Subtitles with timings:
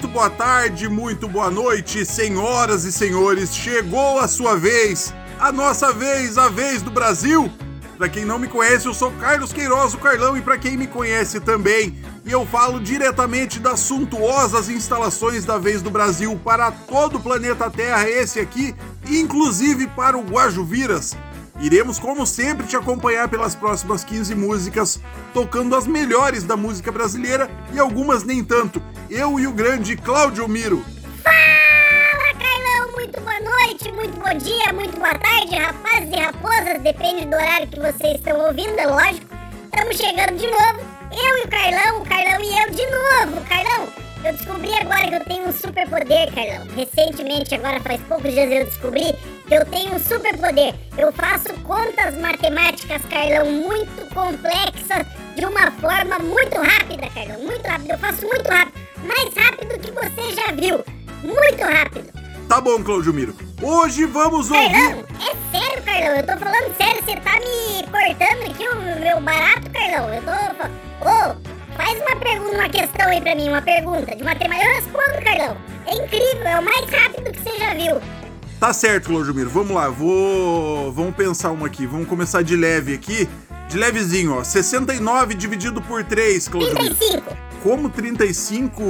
[0.00, 3.54] muito boa tarde, muito boa noite, senhoras e senhores.
[3.54, 7.52] Chegou a sua vez, a nossa vez, a vez do Brasil.
[7.98, 10.86] Para quem não me conhece, eu sou Carlos Queiroz, o Carlão, e para quem me
[10.86, 17.18] conhece também, e eu falo diretamente das suntuosas instalações da Vez do Brasil para todo
[17.18, 18.74] o planeta Terra, esse aqui,
[19.06, 21.14] inclusive para o Guajuviras.
[21.60, 24.98] Iremos, como sempre, te acompanhar pelas próximas 15 músicas,
[25.34, 28.82] tocando as melhores da música brasileira e algumas nem tanto.
[29.10, 30.82] Eu e o grande Cláudio Miro.
[31.22, 32.92] Fala, Carlão!
[32.94, 37.68] Muito boa noite, muito bom dia, muito boa tarde, rapazes e raposas, depende do horário
[37.68, 39.26] que vocês estão ouvindo, é lógico.
[39.64, 40.80] Estamos chegando de novo,
[41.12, 43.46] eu e o Carlão, o Carlão e eu de novo.
[43.46, 43.86] Carlão,
[44.24, 46.66] eu descobri agora que eu tenho um super poder, Carlão.
[46.74, 49.14] Recentemente, agora faz poucos dias eu descobri
[49.50, 50.74] eu tenho um super poder.
[50.96, 57.40] Eu faço contas matemáticas, Carlão, muito complexas de uma forma muito rápida, Carlão.
[57.44, 57.90] Muito rápido.
[57.90, 58.74] Eu faço muito rápido.
[59.04, 60.84] Mais rápido que você já viu.
[61.22, 62.12] Muito rápido.
[62.48, 63.34] Tá bom, Cláudio Miro.
[63.62, 64.70] Hoje vamos ouvir.
[64.70, 66.16] Carlão, é sério, Carlão.
[66.16, 67.02] Eu tô falando sério.
[67.04, 70.14] Você tá me cortando aqui o meu barato, Carlão.
[70.14, 71.08] Eu tô.
[71.08, 74.68] Ô, oh, Faz uma pergunta, uma questão aí pra mim, uma pergunta de matemática.
[74.68, 75.56] Eu respondo, Carlão.
[75.86, 78.19] É incrível, é o mais rápido que você já viu.
[78.60, 79.48] Tá certo, Clojumiro.
[79.48, 80.92] Vamos lá, vou.
[80.92, 81.86] Vamos pensar uma aqui.
[81.86, 83.26] Vamos começar de leve aqui.
[83.70, 84.44] De levezinho, ó.
[84.44, 87.36] 69 dividido por 3, Claudio 35.
[87.62, 88.82] Como 35,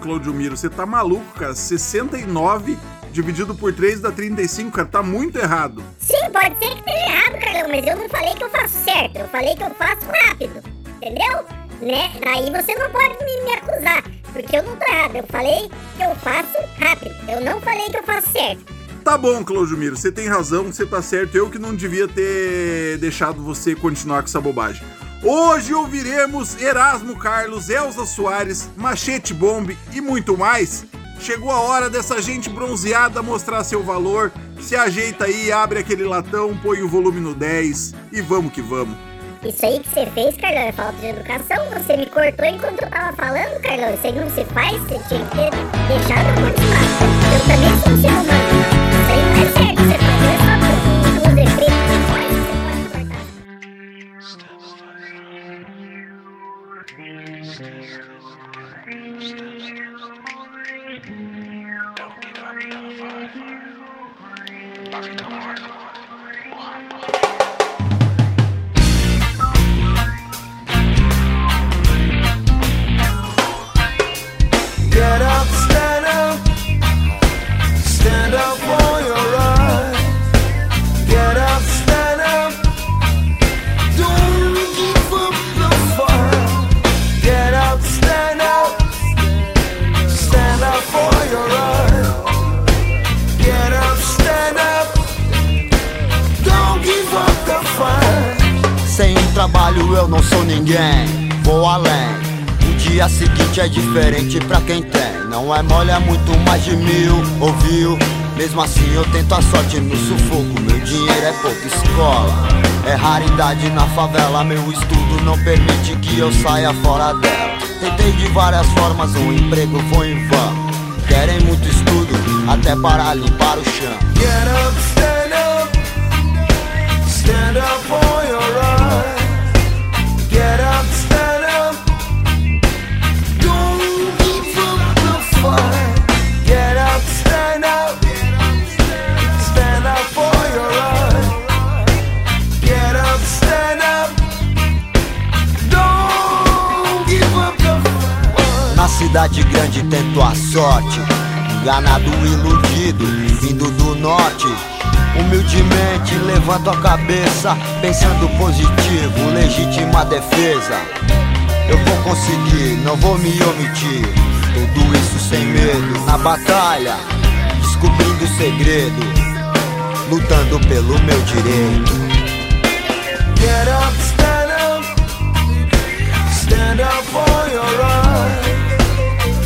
[0.00, 0.56] Claudio Miro?
[0.56, 1.56] Você tá maluco, cara?
[1.56, 2.78] 69
[3.10, 4.86] dividido por 3 dá 35, cara.
[4.86, 5.82] Tá muito errado.
[5.98, 9.16] Sim, pode ser que esteja errado, Carlão, mas eu não falei que eu faço certo.
[9.16, 10.62] Eu falei que eu faço rápido.
[11.02, 11.44] Entendeu?
[11.80, 12.10] né?
[12.26, 15.16] Aí você não pode me, me acusar, porque eu não tô errado.
[15.16, 18.75] Eu falei que eu faço rápido, eu não falei que eu faço certo.
[19.06, 21.36] Tá bom, Cláudio Miro, você tem razão, você tá certo.
[21.36, 24.82] Eu que não devia ter deixado você continuar com essa bobagem.
[25.22, 30.84] Hoje ouviremos Erasmo Carlos, Elza Soares, Machete Bomb e muito mais.
[31.20, 34.32] Chegou a hora dessa gente bronzeada mostrar seu valor.
[34.60, 38.96] Se ajeita aí, abre aquele latão, põe o volume no 10 e vamos que vamos.
[39.44, 41.58] Isso aí que você fez, Carlão, é falta de educação.
[41.80, 43.94] Você me cortou enquanto eu tava falando, Carlão.
[43.94, 45.50] Isso aí não se faz, você tinha que ter
[45.86, 46.46] deixado eu.
[47.32, 48.45] Eu também sou ser humano.
[106.76, 107.98] Mil, ouviu?
[108.36, 110.60] Mesmo assim eu tento a sorte no sufoco.
[110.60, 112.48] Meu dinheiro é pouca escola,
[112.86, 114.44] é raridade na favela.
[114.44, 117.56] Meu estudo não permite que eu saia fora dela.
[117.80, 120.66] Tentei de várias formas, um emprego foi em vão.
[121.08, 122.14] Querem muito estudo,
[122.48, 123.96] até para limpar o chão.
[124.16, 125.78] Get up, stand up,
[127.08, 129.15] stand up for your.
[150.22, 151.00] A sorte
[151.60, 153.04] Enganado, iludido,
[153.40, 154.46] vindo do norte.
[155.18, 160.80] Humildemente levanto a cabeça Pensando positivo, legítima defesa.
[161.68, 164.06] Eu vou conseguir, não vou me omitir.
[164.54, 166.96] Tudo isso sem medo, na batalha
[167.60, 169.00] Descobrindo o segredo
[170.08, 171.92] Lutando pelo meu direito.
[173.38, 174.84] Get up, stand up,
[176.32, 178.45] stand up for your right.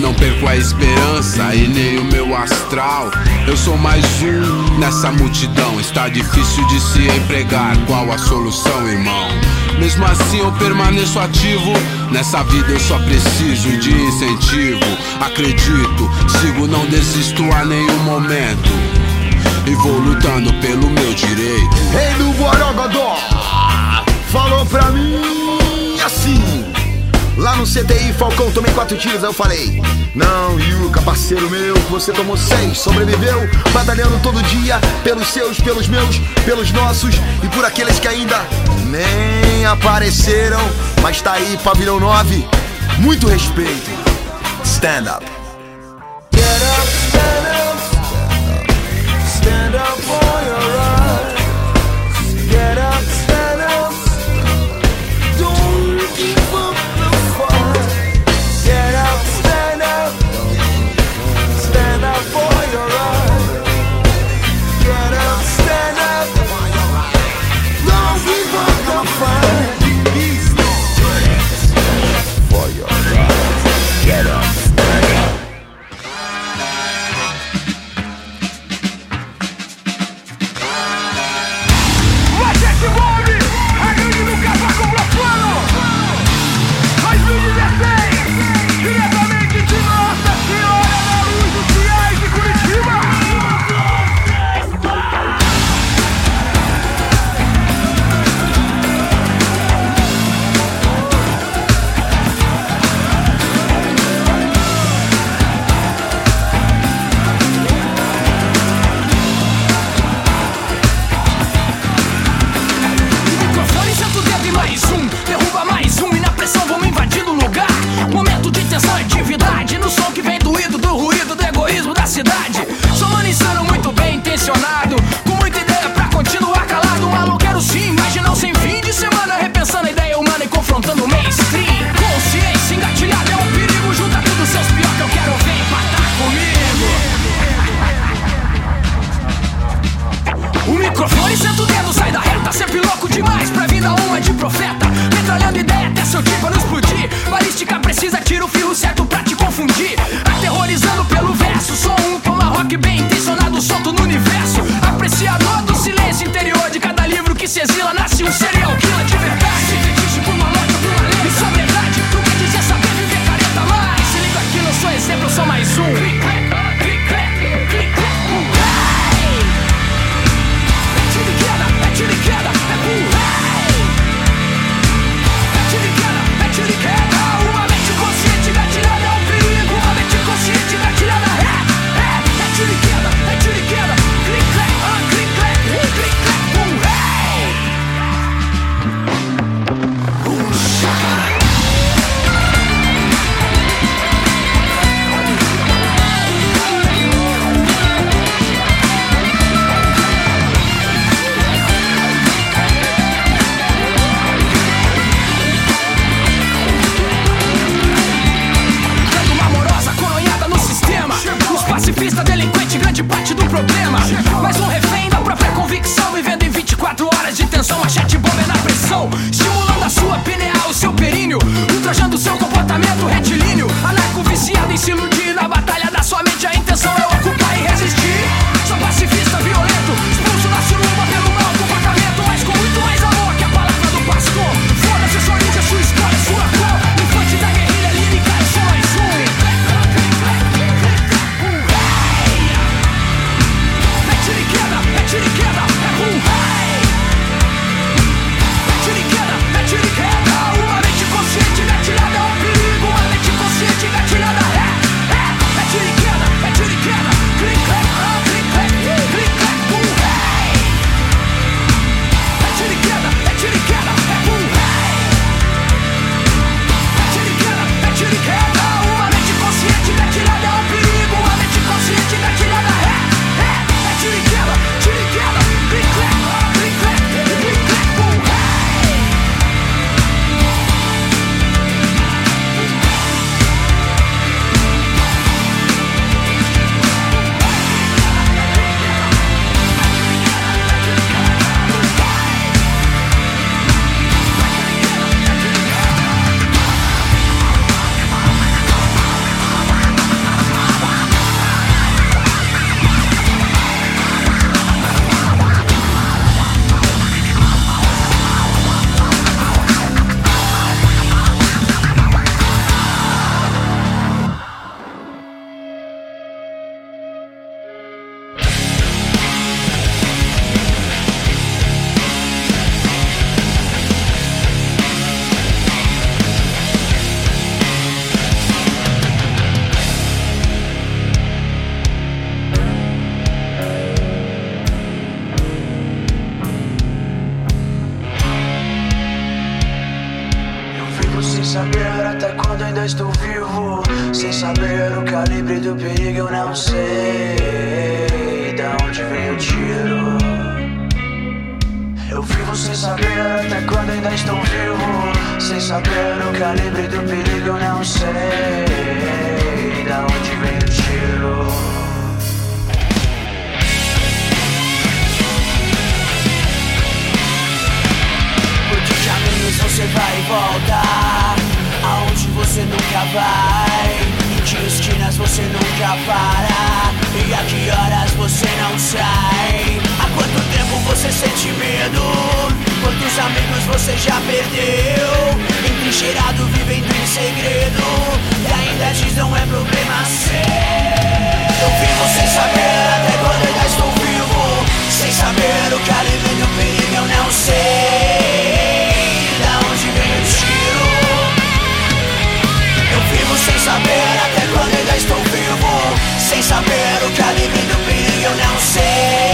[0.00, 3.10] Não perco a esperança e nem o meu astral.
[3.46, 5.80] Eu sou mais um nessa multidão.
[5.80, 7.76] Está difícil de se empregar.
[7.86, 9.28] Qual a solução, irmão?
[9.78, 11.72] Mesmo assim eu permaneço ativo.
[12.10, 14.84] Nessa vida eu só preciso de incentivo.
[15.20, 16.10] Acredito,
[16.40, 18.70] sigo, não desisto a nenhum momento.
[19.66, 21.76] E vou lutando pelo meu direito.
[21.92, 23.16] Rei do Guaragodó
[24.30, 25.56] falou pra mim
[26.04, 26.75] assim.
[27.36, 29.82] Lá no CTI Falcão tomei quatro tiros, aí eu falei:
[30.14, 36.18] Não, Yuka, parceiro meu, você tomou seis, sobreviveu, batalhando todo dia pelos seus, pelos meus,
[36.46, 38.40] pelos nossos e por aqueles que ainda
[38.86, 40.60] nem apareceram.
[41.02, 42.48] Mas tá aí, pavilhão 9,
[42.98, 43.90] muito respeito.
[44.64, 45.24] Stand up.
[46.32, 47.78] Get up, stand up,
[49.26, 50.55] stand up for your
[383.18, 385.08] Amigos você já perdeu?
[385.64, 387.82] Entrincheirado vivendo em segredo.
[388.42, 390.36] E ainda diz não é problema seu.
[390.36, 394.66] Eu vivo sem saber até quando ainda estou vivo.
[394.90, 397.54] Sem saber o calibre do perigo eu não sei
[399.40, 400.86] Da onde vem o tiro.
[402.92, 405.72] Eu vivo sem saber até quando ainda estou vivo.
[406.18, 409.25] Sem saber o calibre do perigo eu não sei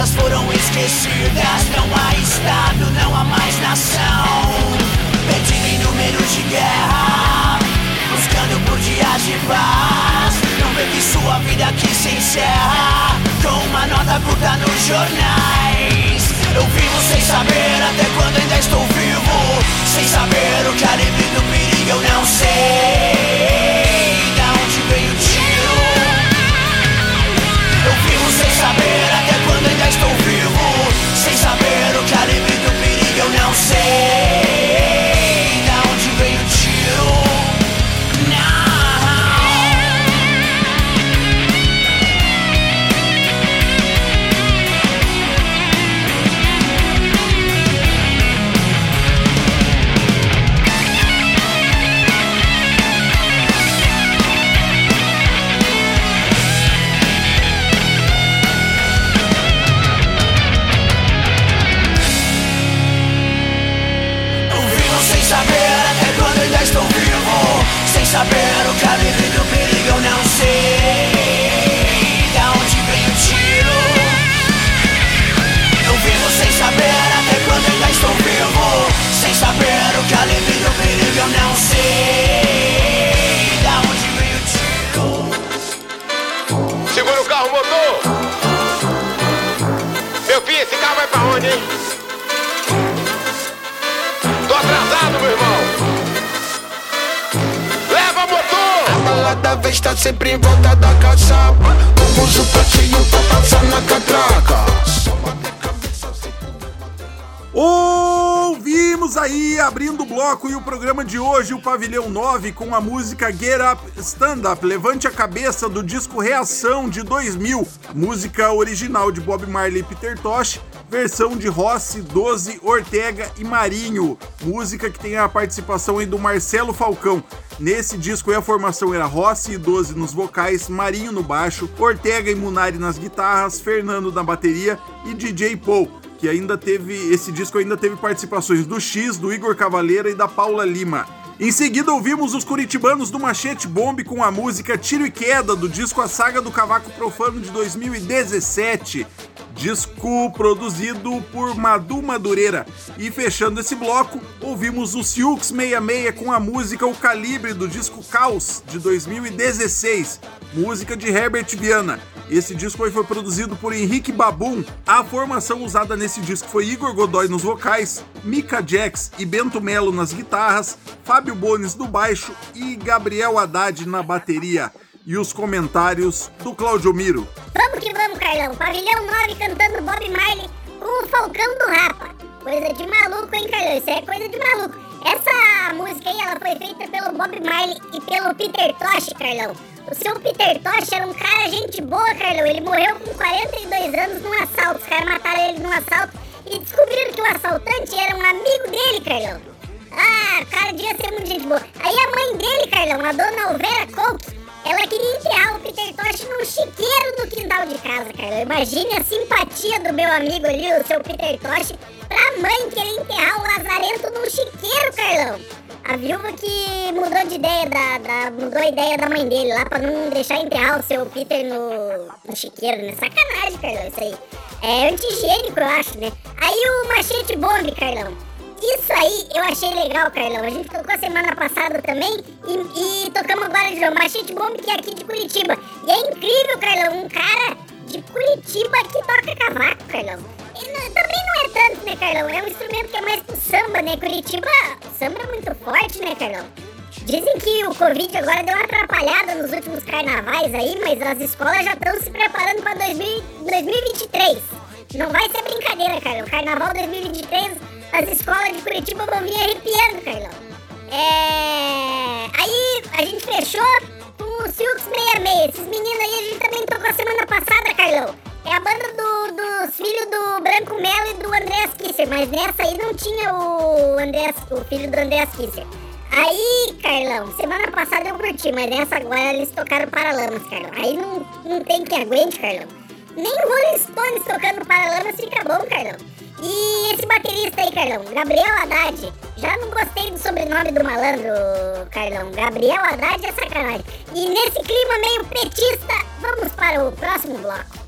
[0.00, 1.68] As promessas foram esquecidas.
[1.74, 4.48] Não há Estado, não há mais nação.
[5.26, 7.58] Perdido em números de guerra
[8.10, 10.34] Buscando por dias de paz.
[10.60, 16.22] Não vê que sua vida aqui se encerra Com uma nota curta nos jornais.
[16.54, 19.62] Eu vivo sem saber até quando ainda estou vivo.
[19.84, 23.67] Sem saber o calibre do perigo eu não sei
[87.38, 88.00] carro, motor!
[90.26, 91.62] Meu filho, esse carro vai pra onde, hein?
[94.48, 95.58] Tô atrasado, meu irmão!
[97.90, 98.90] Leva, motor!
[98.90, 101.76] A balada vez está sempre em volta da caçapa
[102.16, 104.78] Com uso pratinho pra passar na catraca
[108.70, 112.80] Ouvimos aí, abrindo o bloco e o programa de hoje, o Pavilhão 9, com a
[112.82, 119.10] música Get Up Stand Up, Levante a Cabeça, do disco Reação de 2000, música original
[119.10, 120.60] de Bob Marley e Peter Tosh,
[120.90, 126.74] versão de Rossi, Doze, Ortega e Marinho, música que tem a participação aí do Marcelo
[126.74, 127.24] Falcão.
[127.58, 132.34] Nesse disco a formação era Rossi e Doze nos vocais, Marinho no baixo, Ortega e
[132.34, 136.94] Munari nas guitarras, Fernando na bateria e DJ Paul que ainda teve.
[137.12, 141.06] Esse disco ainda teve participações do X, do Igor Cavaleira e da Paula Lima.
[141.40, 145.68] Em seguida, ouvimos os curitibanos do Machete Bomb com a música Tiro e Queda, do
[145.68, 149.06] disco A Saga do Cavaco Profano de 2017.
[149.58, 152.64] Disco produzido por Madu Madureira.
[152.96, 158.00] E fechando esse bloco, ouvimos o Siux 66 com a música O Calibre do disco
[158.04, 160.20] Caos de 2016.
[160.54, 161.98] Música de Herbert Viana.
[162.30, 164.62] Esse disco foi produzido por Henrique Babum.
[164.86, 169.90] A formação usada nesse disco foi Igor Godoy nos vocais, Mika Jax e Bento Melo
[169.90, 174.70] nas guitarras, Fábio Bones no baixo e Gabriel Haddad na bateria.
[175.08, 177.26] E os comentários do Claudio Miro.
[177.54, 178.54] Vamos que vamos, Carlão.
[178.54, 182.14] Pavilhão 9 cantando Bob Marley com o Falcão do Rapa.
[182.42, 183.78] Coisa de maluco, hein, Carlão?
[183.78, 184.76] Isso é coisa de maluco.
[185.06, 189.56] Essa música aí, ela foi feita pelo Bob Marley e pelo Peter Tosh, Carlão.
[189.90, 192.44] O seu Peter Tosh era um cara gente boa, Carlão.
[192.44, 194.82] Ele morreu com 42 anos num assalto.
[194.82, 199.00] Os caras mataram ele num assalto e descobriram que o assaltante era um amigo dele,
[199.02, 199.40] Carlão.
[199.90, 201.62] Ah, cara devia ser muito gente boa.
[201.80, 204.38] Aí a mãe dele, Carlão, a dona Alvera Coke,
[204.68, 208.40] Ela queria enterrar o Peter Tosh num chiqueiro do quintal de casa, Carlão.
[208.42, 211.72] Imagine a simpatia do meu amigo ali, o seu Peter Tosh,
[212.06, 215.40] pra mãe querer enterrar o Lazarento num chiqueiro, Carlão.
[215.84, 219.64] A viúva que mudou de ideia da, da- mudou a ideia da mãe dele lá
[219.64, 222.92] pra não deixar enterrar o seu Peter no, no chiqueiro, né?
[222.92, 224.14] Sacanagem, Carlão, isso aí.
[224.60, 226.12] É anti-higiênico, eu acho, né?
[226.42, 228.14] Aí o machete bombe, Carlão.
[228.74, 230.44] Isso aí eu achei legal, Carlão.
[230.44, 233.94] A gente tocou semana passada também e, e tocamos agora de novo.
[233.94, 235.56] Machete Bomb, que é aqui de Curitiba.
[235.86, 237.56] E é incrível, Carlão, um cara
[237.86, 240.18] de Curitiba que toca cavaco, Carlão.
[240.18, 242.28] Não- também não é tanto, né, Carlão?
[242.28, 243.96] É um instrumento que é mais pro samba, né?
[243.96, 244.48] Curitiba,
[244.98, 246.44] samba é muito forte, né, Carlão?
[247.04, 251.64] Dizem que o Covid agora deu uma atrapalhada nos últimos carnavais aí, mas as escolas
[251.64, 254.38] já estão se preparando para 2023.
[254.94, 256.26] Não vai ser brincadeira, Carlão.
[256.26, 257.52] Carnaval 2023,
[257.92, 260.48] as escolas de Curitiba vão vir arrepiando, Carlão.
[260.90, 262.26] É...
[262.40, 263.62] Aí a gente fechou
[264.18, 265.48] com o Silks 66.
[265.54, 268.14] Esses meninos aí a gente também tocou semana passada, Carlão.
[268.44, 272.62] É a banda do- dos filhos do Branco Melo e do Andreas Kisser, mas nessa
[272.62, 275.66] aí não tinha o Andreas, o filho do Andreas Kisser.
[276.10, 280.70] Aí, Carlão, semana passada eu curti, mas nessa agora eles tocaram Paralamas, Carlão.
[280.76, 282.66] Aí não, não tem quem aguente, Carlão.
[283.18, 285.96] Nem Rolling Stones tocando Paralamas fica bom, Carlão.
[286.40, 289.12] E esse baterista aí, Carlão, Gabriel Haddad.
[289.36, 291.32] Já não gostei do sobrenome do malandro,
[291.90, 292.30] Carlão.
[292.30, 293.84] Gabriel Haddad é sacanagem.
[294.14, 297.87] E nesse clima meio petista, vamos para o próximo bloco.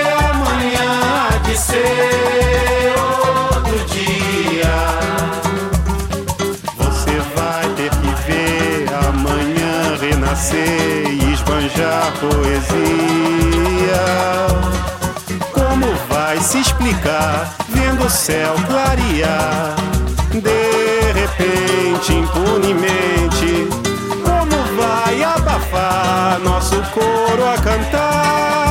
[1.61, 4.77] ser outro dia.
[6.77, 12.81] Você vai ter que ver amanhã renascer e esbanjar poesia.
[15.53, 19.75] Como vai se explicar vendo o céu clarear?
[20.31, 23.67] De repente, impunemente,
[24.23, 28.70] como vai abafar nosso coro a cantar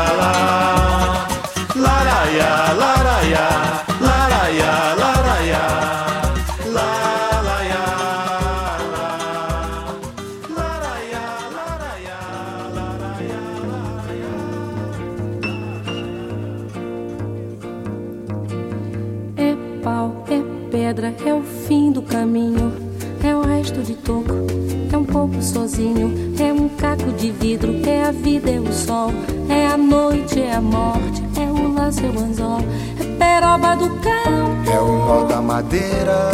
[25.71, 26.33] sozinho.
[26.39, 29.11] É um caco de vidro, é a vida, é o sol.
[29.49, 32.59] É a noite, é a morte, é o laço, é o anzol.
[32.99, 36.31] É peroba do cão, É o nó da madeira,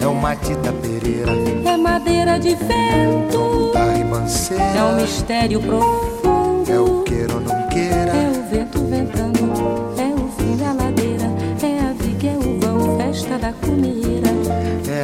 [0.00, 1.32] é o matita pereira,
[1.64, 6.70] É madeira de vento, da é um ribanceira, mistério profundo.
[6.70, 9.38] é o queira ou não É queira, o vento ventando,
[9.98, 11.26] é o fim da ladeira,
[11.62, 14.31] é a viga, é o vão, festa da comida.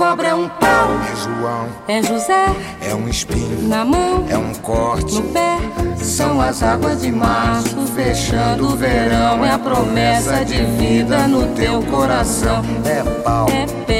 [0.00, 2.46] Cobra, é um pau, É João, é José.
[2.80, 5.58] É um espinho, na mão, é um corte, no pé.
[5.98, 9.44] São as águas de março fechando o verão.
[9.44, 12.64] É a promessa de vida no teu coração.
[12.86, 13.99] é pau, É pedra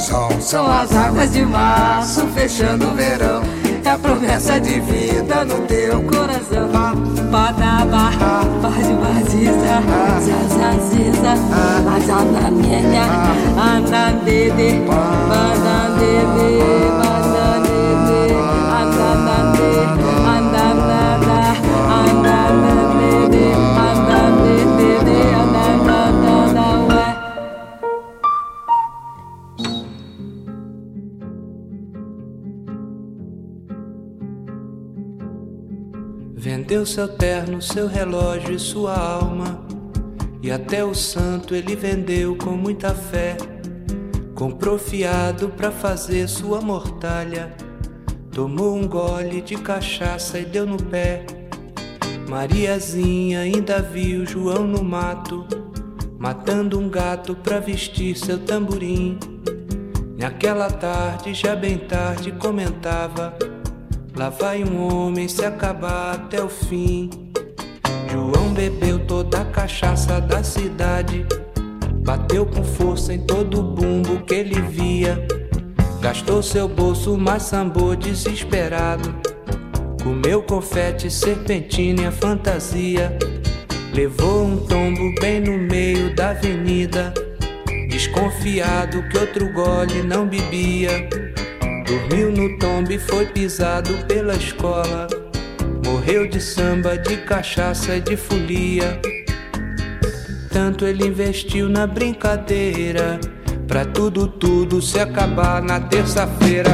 [0.00, 3.42] sol, São as águas de março fechando o verão.
[3.84, 6.68] É a promessa de vida no teu coração.
[7.30, 8.10] Badaba,
[8.60, 9.82] bade baziza,
[10.20, 11.32] zazaziza,
[11.96, 13.04] azanamenha,
[13.56, 14.80] andandede,
[15.28, 16.50] bandandede,
[16.98, 17.29] bandandede,
[36.70, 39.60] Vendeu seu terno, seu relógio e sua alma.
[40.40, 43.36] E até o santo ele vendeu com muita fé.
[44.36, 47.52] Comprou fiado pra fazer sua mortalha.
[48.30, 51.26] Tomou um gole de cachaça e deu no pé.
[52.28, 55.44] Mariazinha ainda viu João no mato,
[56.20, 59.18] matando um gato pra vestir seu tamborim.
[60.16, 63.36] Naquela tarde, já bem tarde, comentava:
[64.20, 67.08] Lá vai um homem se acabar até o fim.
[68.12, 71.24] João bebeu toda a cachaça da cidade,
[72.04, 75.26] bateu com força em todo o bumbo que ele via.
[76.02, 79.08] Gastou seu bolso, mas sambou desesperado.
[80.02, 83.16] Comeu confete, serpentina e a fantasia.
[83.94, 87.14] Levou um tombo bem no meio da avenida.
[87.88, 91.08] Desconfiado que outro gole não bebia.
[91.90, 95.08] Dormiu no tombe foi pisado pela escola.
[95.84, 99.00] Morreu de samba, de cachaça e de folia.
[100.52, 103.18] Tanto ele investiu na brincadeira.
[103.66, 106.70] Pra tudo, tudo se acabar na terça-feira.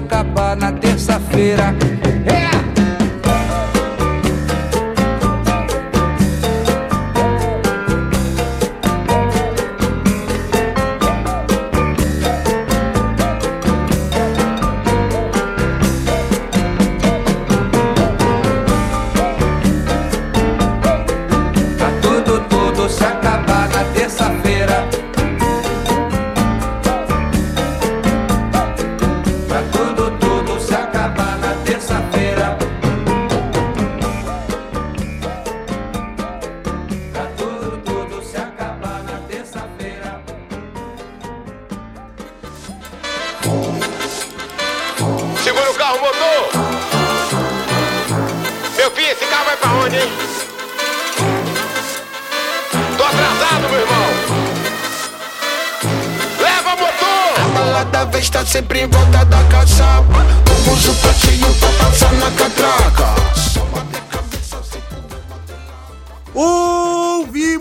[0.00, 0.31] Tudo
[49.82, 50.12] onde, hein?
[52.96, 54.06] Tô atrasado, meu irmão!
[56.40, 57.40] Leva, motor!
[57.40, 62.12] A balada vez tá sempre em volta da caçapa O buzo tá cheio pra passar
[62.12, 63.22] na catraca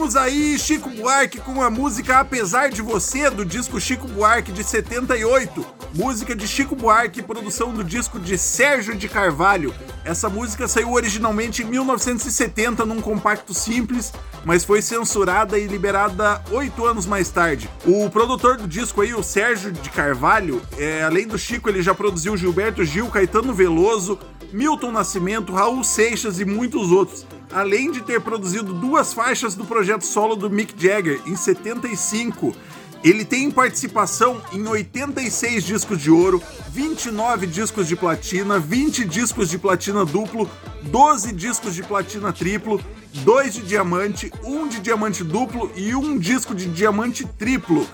[0.02, 4.64] Ouvimos aí Chico Buarque com a música Apesar de Você, do disco Chico Buarque de
[4.64, 5.64] 78.
[5.94, 9.72] Música de Chico Buarque, produção do disco de Sérgio de Carvalho.
[10.04, 14.12] Essa música saiu originalmente em 1970 num compacto simples,
[14.46, 17.70] mas foi censurada e liberada oito anos mais tarde.
[17.86, 21.94] O produtor do disco aí, o Sérgio de Carvalho, é, além do Chico, ele já
[21.94, 24.20] produziu Gilberto Gil, Caetano Veloso,
[24.52, 30.04] Milton Nascimento, Raul Seixas e muitos outros além de ter produzido duas faixas do projeto
[30.04, 32.56] solo do Mick Jagger em 75.
[33.04, 39.58] Ele tem participação em 86 discos de ouro, 29 discos de platina, 20 discos de
[39.58, 40.48] platina duplo,
[40.84, 42.80] 12 discos de platina triplo,
[43.12, 47.88] 2 de diamante, 1 de diamante duplo e um disco de diamante triplo.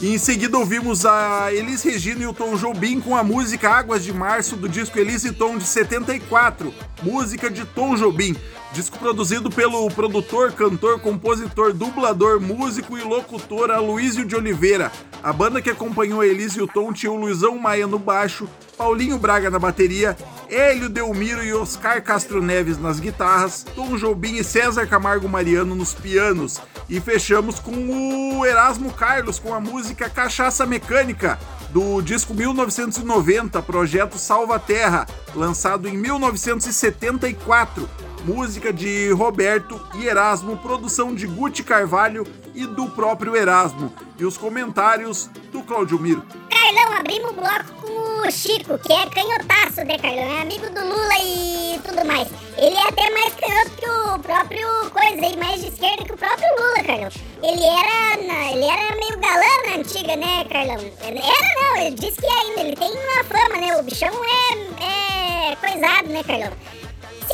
[0.00, 4.02] E em seguida ouvimos a Elis Regina e o Tom Jobim com a música Águas
[4.02, 6.72] de Março do disco Elis e Tom de 74,
[7.02, 8.34] música de Tom Jobim.
[8.74, 14.90] Disco produzido pelo produtor, cantor, compositor, dublador, músico e locutor Aloysio de Oliveira.
[15.22, 18.48] A banda que acompanhou a Elis e o Tom tinha o Luizão Maia no baixo,
[18.76, 20.16] Paulinho Braga na bateria,
[20.50, 25.94] Hélio Delmiro e Oscar Castro Neves nas guitarras, Tom Jobim e César Camargo Mariano nos
[25.94, 26.60] pianos.
[26.88, 31.38] E fechamos com o Erasmo Carlos com a música Cachaça Mecânica,
[31.70, 37.88] do disco 1990, projeto Salva Terra, lançado em 1974.
[38.24, 43.92] Música de Roberto e Erasmo, produção de Guti Carvalho e do próprio Erasmo.
[44.18, 46.24] E os comentários do Claudio Miro.
[46.48, 50.22] Carlão, abrimos o bloco com o Chico, que é canhotaço, né, Carlão?
[50.22, 52.26] É amigo do Lula e tudo mais.
[52.56, 56.16] Ele é até mais canhoto que o próprio coisa, e mais de esquerda que o
[56.16, 57.08] próprio Lula, Carlão.
[57.42, 60.82] Ele era, ele era meio galã na antiga, né, Carlão?
[61.02, 63.76] Era não, ele disse que ainda, ele tem uma fama, né?
[63.76, 66.52] O bichão é, é coisado, né, Carlão?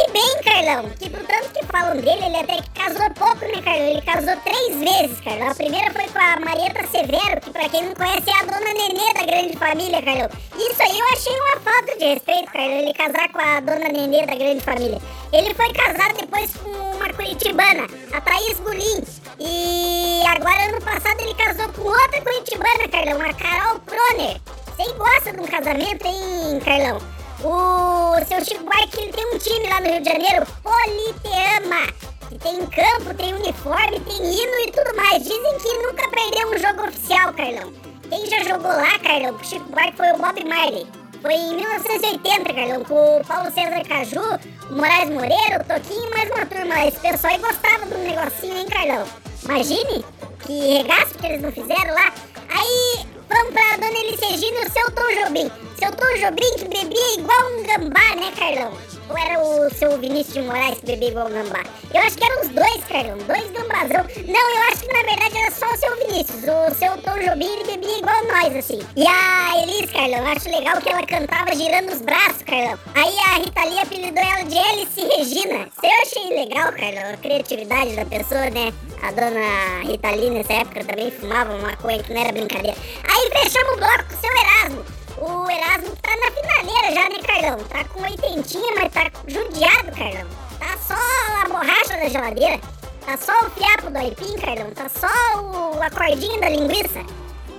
[0.01, 3.61] Se bem, Carlão, que pro tanto que falam dele, ele até que casou pouco, né,
[3.63, 3.87] Carlão?
[3.87, 5.51] Ele casou três vezes, Carlão.
[5.51, 8.45] A primeira foi com a Marieta Severo, que pra pra quem não conhece, é a
[8.45, 10.31] dona Nenê da grande família, Carlão.
[10.57, 14.25] Isso aí eu achei uma falta de respeito, Carlão, ele casar com a dona Nenê
[14.25, 14.99] da grande família.
[15.35, 19.05] Ele foi casado depois com uma curitibana, a Thaís Gulim.
[19.39, 24.41] E agora, ano passado, ele casou com outra curitibana, Carlão, a Carol Proner.
[24.77, 27.20] Você gosta de um casamento, hein, Carlão?
[27.43, 31.87] O seu Chico Buarque, ele tem um time lá no Rio de Janeiro, Politeama.
[32.29, 35.23] Que tem campo, tem uniforme, tem hino e tudo mais.
[35.23, 37.73] Dizem que nunca perdeu um jogo oficial, Carlão.
[38.11, 40.87] Quem já jogou lá, Carlão, o Chico Buarque foi o Bob Marley.
[41.23, 44.39] Foi em 1980, Carlão, com o Paulo César Caju,
[44.71, 46.87] o Moraes Moreira, o Toquinho e mais uma turma.
[46.87, 49.07] Esse pessoal aí gostava do negocinho, hein, Carlão?
[49.45, 50.05] Imagine
[50.45, 52.13] que regaço que eles não fizeram lá.
[52.51, 55.70] Aí, vamos pra Dona Elis Regina e o seu Tom Jobim.
[55.81, 58.77] Seu Jobim que bebia igual um gambá, né, Carlão?
[59.09, 61.65] Ou era o seu Vinícius de Moraes que bebia igual um gambá?
[61.95, 63.17] Eu acho que eram os dois, Carlão.
[63.27, 64.05] Dois gambazão.
[64.27, 66.43] Não, eu acho que na verdade era só o seu Vinícius.
[66.43, 68.81] O seu Tom Jobim, ele bebia igual nós, assim.
[68.95, 72.79] E a Elis, Carlão, eu acho legal que ela cantava girando os braços, Carlão.
[72.95, 75.67] Aí a Rita Lee apelidou ela de Alice Regina.
[75.67, 77.15] Isso eu achei legal, Carlão.
[77.15, 78.71] A criatividade da pessoa, né?
[79.03, 82.77] A dona Rita Lee nessa época também fumava uma coisa que não era brincadeira.
[83.03, 85.00] Aí fechamos o bloco com o seu Erasmo.
[85.21, 87.65] O Erasmo tá na finaleira já, né, Carlão?
[87.65, 90.27] Tá com oitentinha, mas tá judiado, Carlão.
[90.59, 92.59] Tá só a borracha da geladeira.
[93.05, 94.71] Tá só o fiapo do aipim, Carlão.
[94.71, 97.05] Tá só o, a cordinha da linguiça.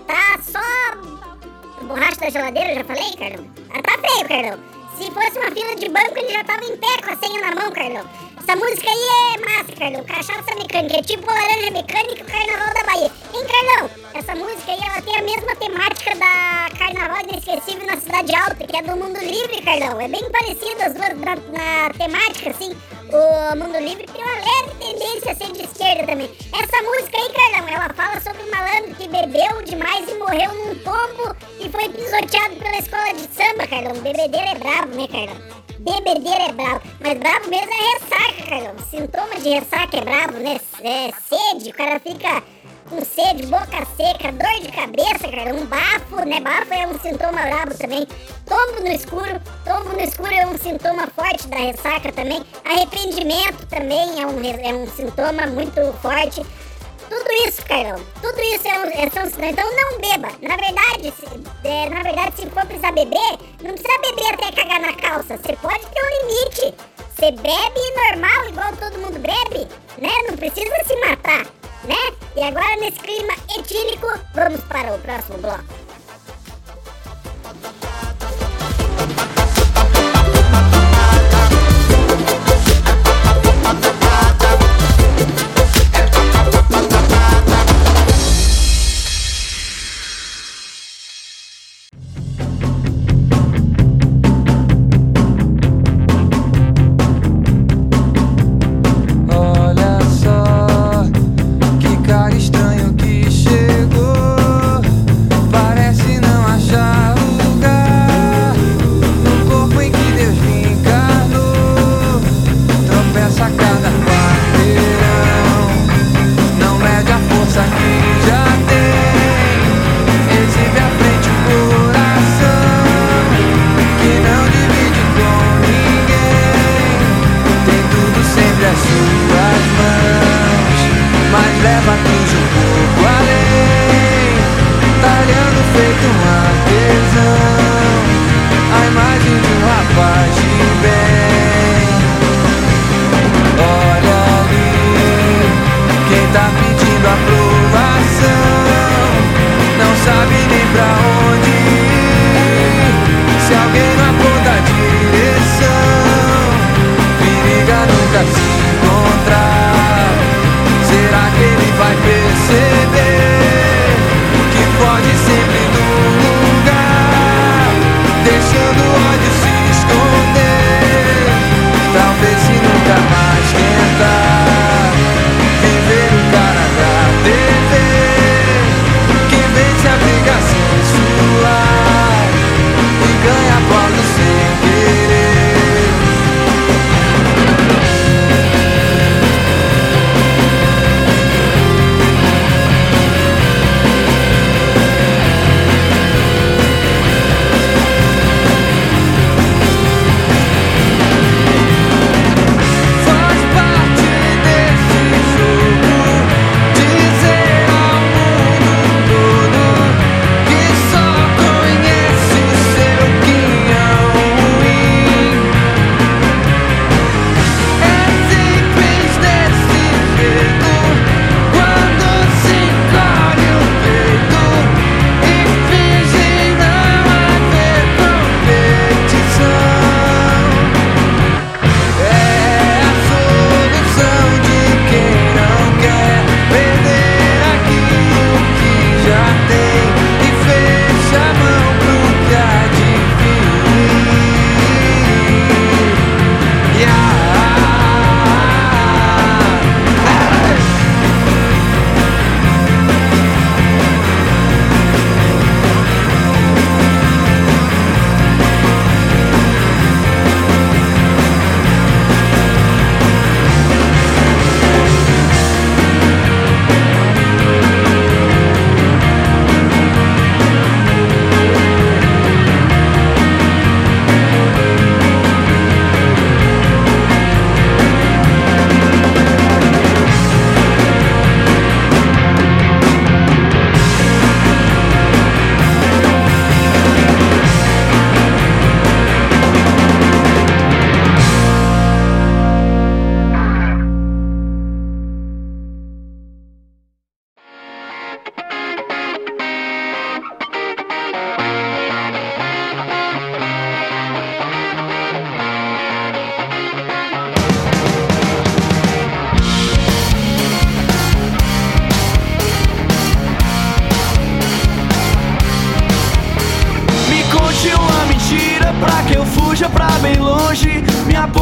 [0.08, 3.48] Tá só a borracha da geladeira, já falei, Carlão?
[3.70, 4.81] Ah, tá feio, Carlão.
[5.02, 7.56] Se fosse uma fila de banco, ele já tava em pé com a senha na
[7.60, 8.08] mão, Carlão.
[8.38, 10.04] Essa música aí é massa, Carlão.
[10.04, 11.00] Cachaça mecânica.
[11.00, 13.12] É tipo laranja mecânica e o carnaval da Bahia.
[13.34, 13.90] Hein, Carlão?
[14.14, 18.78] Essa música aí, ela tem a mesma temática da Carnaval Inesquecível na Cidade Alta, que
[18.78, 20.00] é do Mundo Livre, Carlão.
[20.00, 22.78] É bem parecido as duas na, na temática, assim.
[23.14, 26.32] O Mundo Livre tem uma leve tendência a ser de esquerda também.
[26.54, 30.76] Essa música aí, Carlão, ela fala sobre um malandro que bebeu demais e morreu num
[30.76, 34.02] tombo e foi pisoteado pela escola de samba, Carlão.
[34.02, 35.62] Bebedeiro é brabo, né, Carlão?
[35.80, 38.76] Bebedeiro é brabo, mas brabo mesmo é ressaca, Carlão.
[38.90, 40.62] Sintoma de ressaca é brabo, né?
[40.82, 42.42] É sede, o cara fica
[42.92, 46.42] com sede, boca seca, dor de cabeça, cara, um bafo, né?
[46.42, 48.06] Bafo é um sintoma brabo também.
[48.46, 52.44] Tombo no escuro, tombo no escuro é um sintoma forte da ressaca também.
[52.66, 56.46] Arrependimento também é um, é um sintoma muito forte.
[57.08, 60.28] Tudo isso, Carlão, tudo isso é, um, é são Então não beba.
[60.42, 64.82] Na verdade, se, é, na verdade, se for precisar beber, não precisa beber até cagar
[64.82, 65.38] na calça.
[65.38, 66.76] Você pode ter um limite.
[67.16, 69.66] Você bebe normal, igual todo mundo bebe,
[69.98, 70.10] né?
[70.28, 71.46] Não precisa se matar,
[71.84, 71.96] né?
[72.36, 75.81] E agora, nesse clima etílico, vamos para o próximo bloco.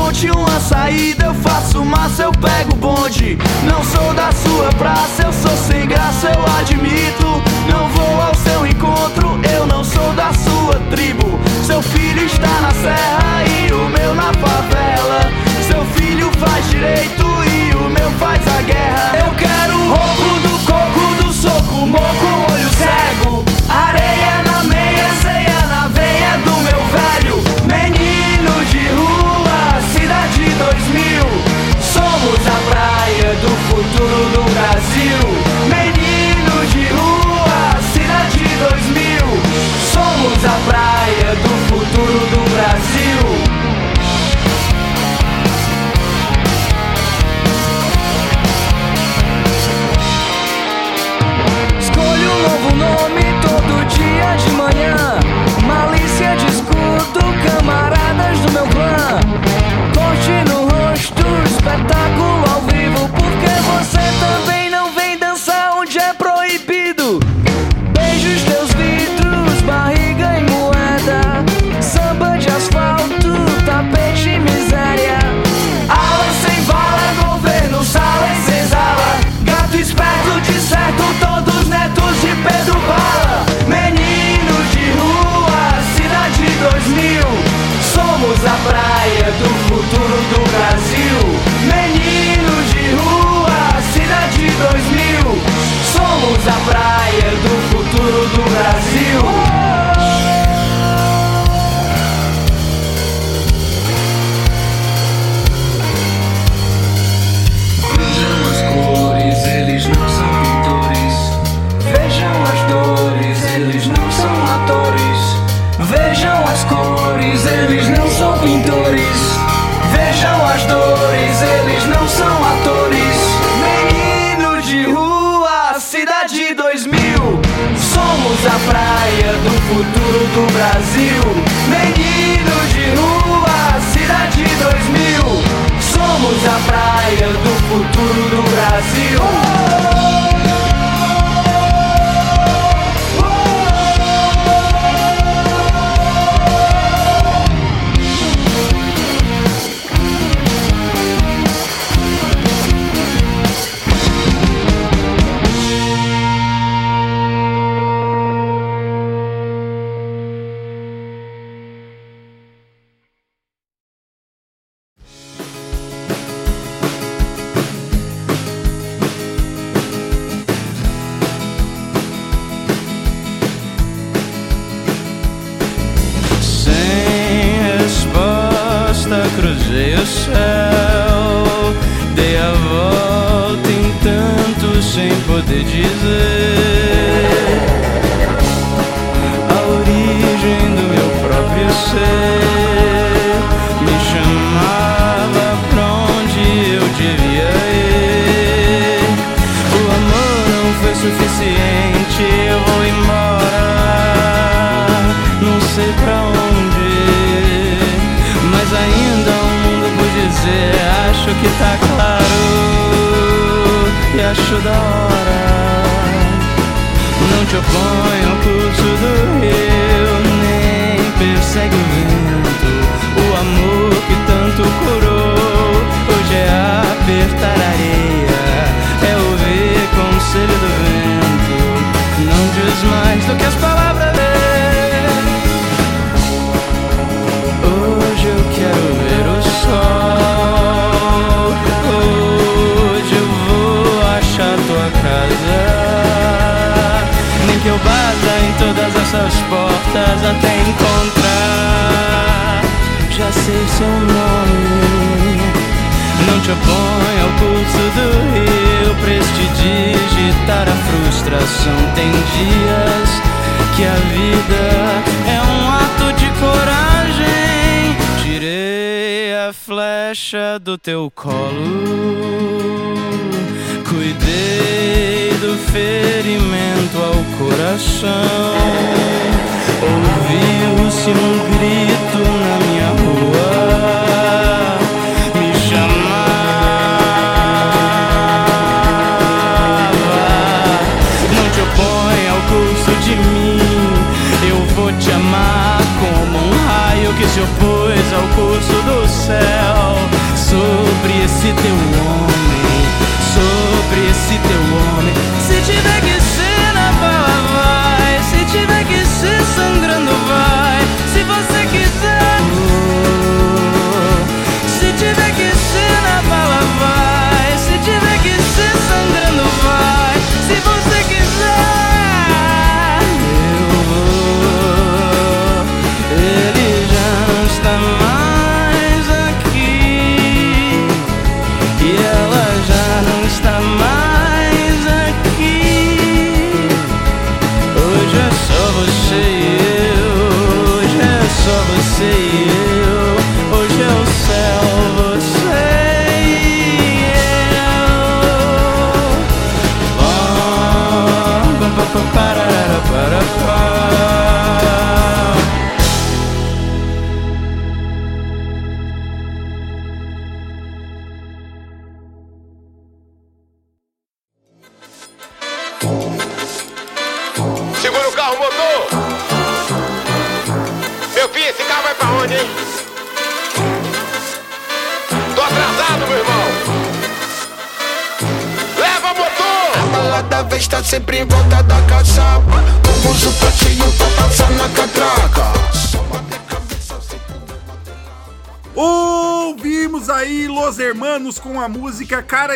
[0.09, 3.37] ponte, uma saída eu faço massa, eu pego bonde.
[3.63, 7.25] Não sou da sua praça, eu sou sem graça, eu admito.
[7.71, 11.39] Não vou ao seu encontro, eu não sou da sua tribo.
[11.63, 13.28] Seu filho está na serra.
[42.01, 42.28] Oh.
[118.41, 119.39] pintores.
[119.91, 123.17] Vejam as dores, eles não são atores.
[123.65, 126.99] Menino de rua, cidade 2000.
[127.77, 131.21] Somos a praia do futuro do Brasil.
[131.67, 135.43] Menino de rua, cidade 2000.
[135.81, 139.19] Somos a praia do futuro do Brasil.
[139.21, 140.48] Oh!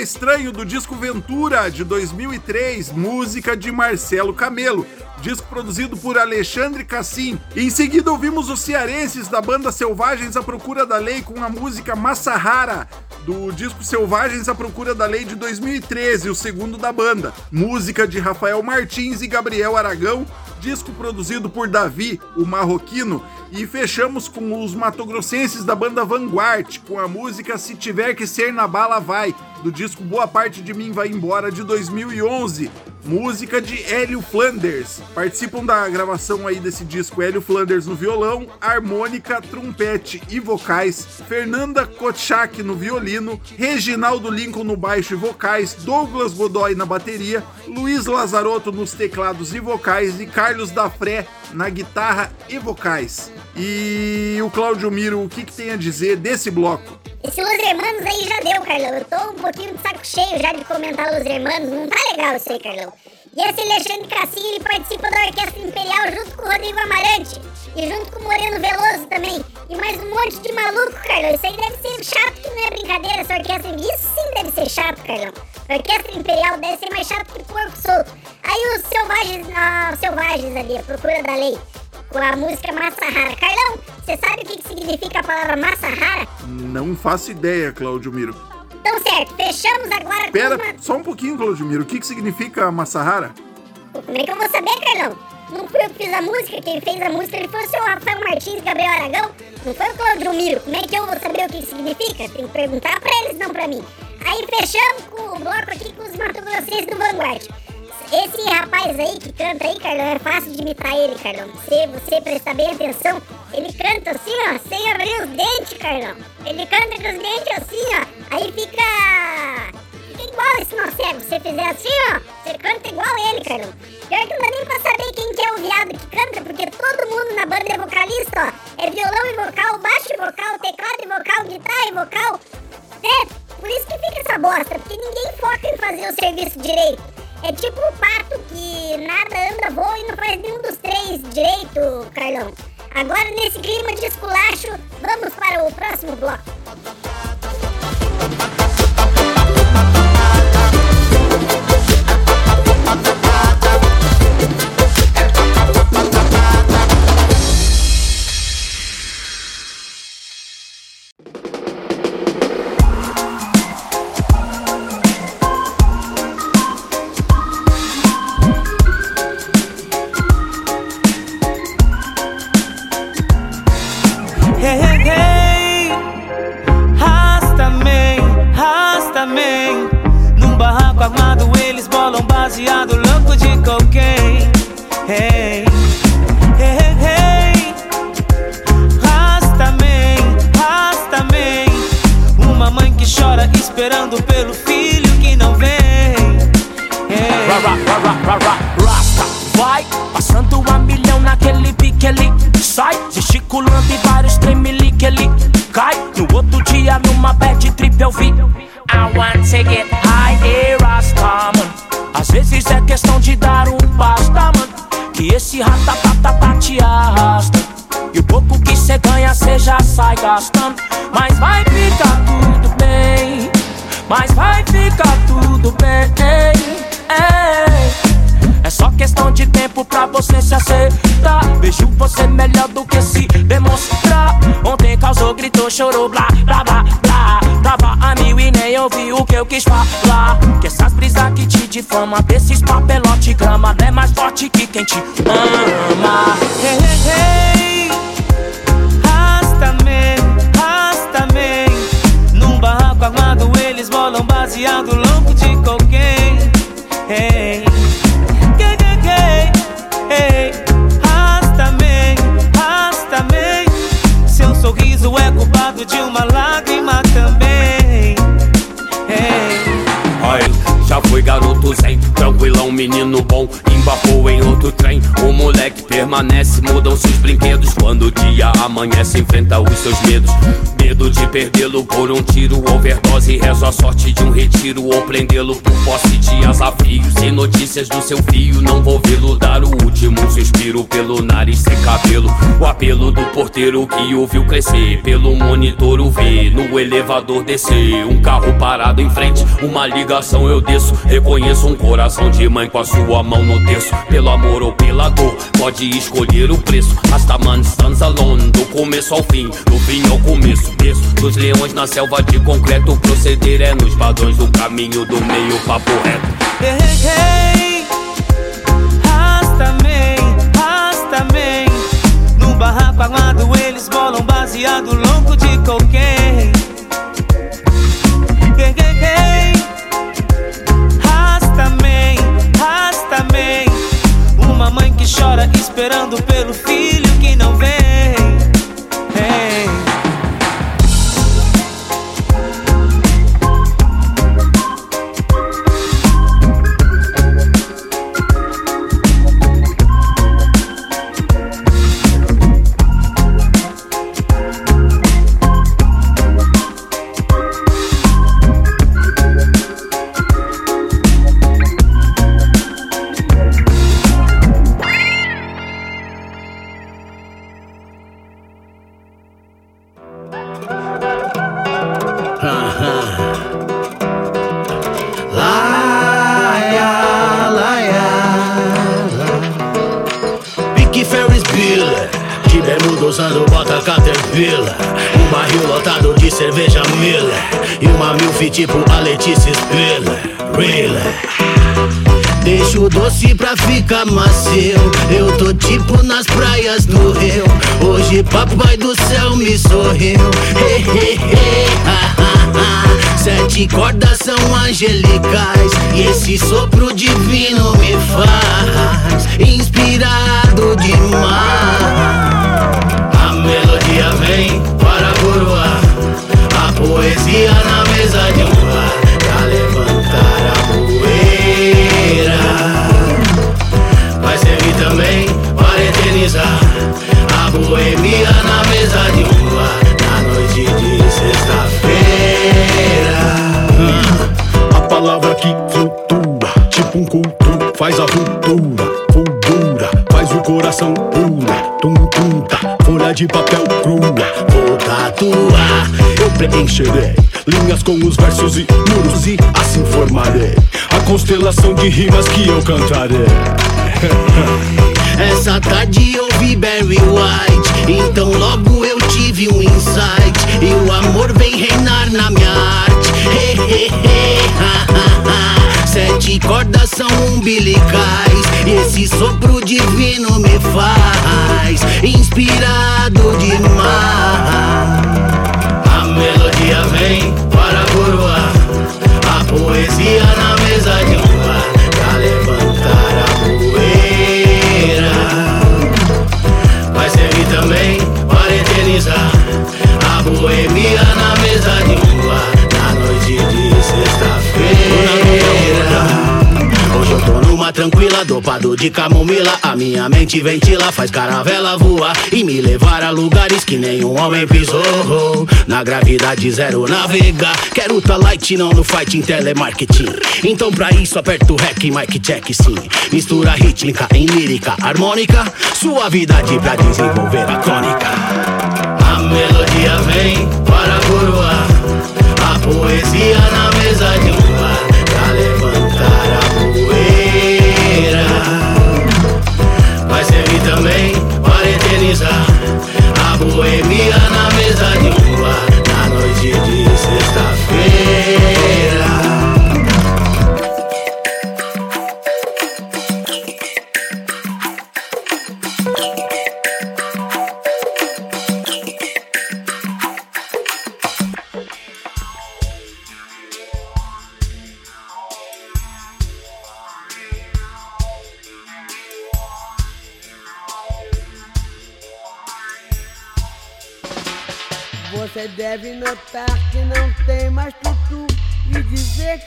[0.04, 4.86] Estranho do disco Ventura de 2003, música de Marcelo Camelo,
[5.22, 7.40] disco produzido por Alexandre Cassim.
[7.56, 11.96] Em seguida ouvimos os cearenses da banda Selvagens à Procura da Lei com a música
[11.96, 12.86] Massahara
[13.26, 18.20] do disco Selvagens à Procura da Lei de 2013, o segundo da banda, música de
[18.20, 20.28] Rafael Martins e Gabriel Aragão,
[20.60, 27.00] disco produzido por Davi, o marroquino, e fechamos com os matogrossenses da banda Vanguard, com
[27.00, 29.34] a música Se Tiver Que Ser Na Bala Vai,
[29.64, 32.70] do disco Boa Parte de Mim Vai Embora de 2011,
[33.06, 35.02] música de Hélio Flanders.
[35.16, 41.88] Participam da gravação aí desse disco Hélio Flanders no violão, harmônica, trompete e vocais, Fernanda
[41.88, 48.70] Kotchak no violino, Reginaldo Lincoln no baixo e vocais, Douglas Godoy na bateria, Luiz Lazarotto
[48.70, 53.32] nos teclados e vocais e Carlos Dafré na guitarra e vocais.
[53.56, 57.03] E o Cláudio Miro, o que, que tem a dizer desse bloco?
[57.24, 58.94] Esse Los Hermanos aí já deu, Carlão.
[58.96, 61.70] Eu tô um pouquinho de saco cheio já de comentar Los Hermanos.
[61.70, 62.94] Não tá legal isso aí, Carlão.
[63.36, 67.42] E esse Alexandre Cassim, ele participa da Orquestra Imperial junto com o Rodrigo Amarante.
[67.78, 69.44] E junto com o Moreno Veloso também.
[69.70, 71.34] E mais um monte de maluco, Carlão.
[71.34, 73.76] Isso aí deve ser chato, que não é brincadeira essa orquestra.
[73.76, 75.34] Isso sim deve ser chato, Carlão.
[75.70, 78.12] A Orquestra Imperial deve ser mais chato que porco solto.
[78.44, 81.58] Aí os selvagens, ah, selvagens ali, a procura da lei.
[82.14, 83.36] Com a música Massahara.
[83.36, 86.28] Carlão, você sabe o que, que significa a palavra Massahara?
[86.48, 88.36] Não faço ideia, Cláudio Miro.
[88.76, 90.78] Então certo, fechamos agora Pera, uma...
[90.80, 91.82] só um pouquinho, Cláudio Miro.
[91.82, 93.34] O que, que significa Massahara?
[93.92, 95.18] Como é que eu vou saber, Carlão?
[95.50, 97.82] Não fui eu que fiz a música, quem fez a música ele foi o seu
[97.82, 99.32] Rafael Martins e Gabriel Aragão.
[99.66, 100.60] Não foi o Claudio Miro.
[100.62, 102.30] Como é que eu vou saber o que significa?
[102.30, 103.84] Tem que perguntar pra eles, não pra mim.
[104.26, 107.44] Aí fechamos com o bloco aqui com os Mato Grossenses do Vanguard.
[108.12, 111.50] Esse rapaz aí que canta aí, Carlão, é fácil de imitar ele, Carlão.
[111.68, 113.22] Se você prestar bem atenção,
[113.54, 116.16] ele canta assim, ó, sem abrir os dentes, Carlão.
[116.46, 118.36] Ele canta com os dentes assim, ó.
[118.36, 118.84] Aí fica.
[120.08, 121.20] Fica igual esse nosso cego.
[121.22, 123.74] Se você fizer assim, ó, você canta igual ele, Carlão.
[124.08, 126.68] Pior que não dá nem pra saber quem que é o viado que canta, porque
[126.68, 128.84] todo mundo na banda é vocalista, ó.
[128.84, 132.40] É violão e vocal, baixo e vocal, teclado e vocal, guitarra e vocal.
[133.04, 133.26] É,
[133.60, 137.23] por isso que fica essa bosta, porque ninguém foca em fazer o serviço direito.
[137.46, 142.10] É tipo o pato que nada anda, voa e não faz nenhum dos três direito,
[142.16, 142.54] Carlão.
[142.96, 144.70] Agora, nesse clima de esculacho,
[145.02, 146.44] vamos para o próximo bloco.
[182.54, 184.52] Baseado louco de cocaine.
[185.10, 185.66] Hey.
[192.38, 195.70] Uma mãe que chora esperando pelo filho que não vem.
[197.10, 197.48] Hey.
[197.48, 199.24] Ra, ra, ra, ra, ra, ra, Rasta,
[199.58, 202.32] vai passando a milhão naquele pique ele
[202.62, 205.30] sai gesticulando e vários tremelique ele
[205.72, 205.96] cai.
[206.16, 208.32] No outro dia numa bad trip eu vi
[212.54, 215.12] fizer é questão de dar um passo, tá, mano?
[215.12, 217.60] Que esse ratatatata tá te arrasta.
[218.14, 220.76] E o pouco que cê ganha, cê já sai gastando.
[221.12, 223.50] Mas vai ficar tudo bem.
[224.08, 226.14] Mas vai ficar tudo bem.
[227.10, 231.44] É, é só questão de tempo pra você se aceitar.
[231.60, 234.40] Vejo você melhor do que se demonstrar.
[234.64, 237.03] Ontem causou, gritou, chorou, blá, blá, blá
[238.74, 240.40] e nem ouvi o que eu quis falar.
[240.60, 244.84] Que essas brisas que te difama, desses papelote grama, não é mais forte que quem
[244.84, 246.36] te ama.
[246.62, 247.53] Hey, hey, hey.
[271.14, 277.08] Olha, já garoto zen, tranquilão, menino bom Embarcou em outro trem, o moleque permanece Mudam-se
[277.08, 277.74] os brinquedos.
[277.74, 280.32] Quando o dia amanhece Enfrenta os seus medos,
[280.82, 285.56] medo de perdê-lo Por um tiro, overdose, rezo a sorte de um retiro Ou prendê-lo
[285.56, 290.20] por posse de desafios E notícias do seu fio, não vou vê-lo Dar o último
[290.32, 292.30] suspiro pelo nariz sem cabelo.
[292.60, 298.06] O apelo do porteiro que o viu crescer Pelo monitor o vê, no elevador descer.
[298.06, 300.94] Um carro parado em frente, uma ligação eu desço.
[301.06, 303.94] Reconheço um coração de mãe com a sua mão no terço.
[304.10, 306.96] Pelo amor ou pela dor, pode escolher o preço.
[307.10, 311.86] Rastaman stands alone, do começo ao fim Do fim ao começo, berço dos leões na
[311.86, 312.96] selva de concreto.
[312.98, 316.28] Proceder é nos padrões do caminho do meio papo reto.
[316.62, 317.73] Hey, hey, hey.
[459.84, 463.12] Insight E o amor vem reinar na minha arte.
[465.86, 468.44] Sete cordas são umbilicais.
[468.66, 473.84] E esse sopro divino me faz Inspirado demais.
[475.92, 478.52] A melodia vem para coroar
[479.30, 481.13] A poesia na mesa de
[491.54, 491.96] mesa de
[492.76, 495.14] Na noite de sexta-feira
[497.00, 501.76] Hoje eu tô numa tranquila, dou Chapado de camomila, a minha mente ventila, faz caravela
[501.78, 505.48] voar e me levar a lugares que nenhum homem pisou.
[505.66, 510.14] Na gravidade zero navegar, quero tá light não no fight em telemarketing.
[510.44, 512.76] Então pra isso aperto o rec, mic check sim.
[513.12, 515.44] Mistura rítmica em lírica harmônica,
[515.74, 518.63] suavidade pra desenvolver a crônica.
[519.34, 521.68] Melodia vem para coroar
[522.46, 523.83] a poesia na mesa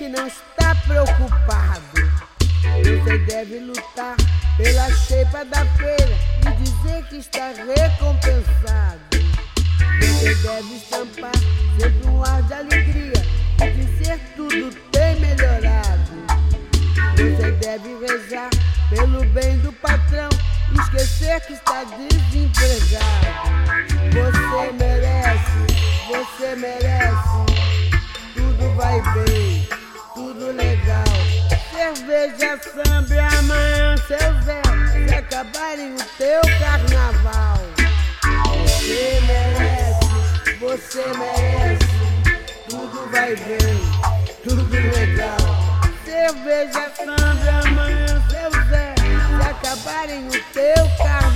[0.09, 1.81] não está preocupado.
[2.85, 4.17] Você deve lutar
[4.57, 9.01] pela cheipa da feira e dizer que está recompensado.
[10.01, 11.36] Você deve estampar
[32.47, 34.63] Cerveja, samba e amanhã seu Zé.
[34.93, 37.59] Se acabarem o teu carnaval.
[38.63, 41.87] Você merece, você merece.
[42.69, 43.81] Tudo vai bem,
[44.45, 45.37] tudo legal.
[46.05, 48.95] Cerveja, samba e amanhã seu Zé.
[48.97, 51.36] Se acabarem o teu carnaval.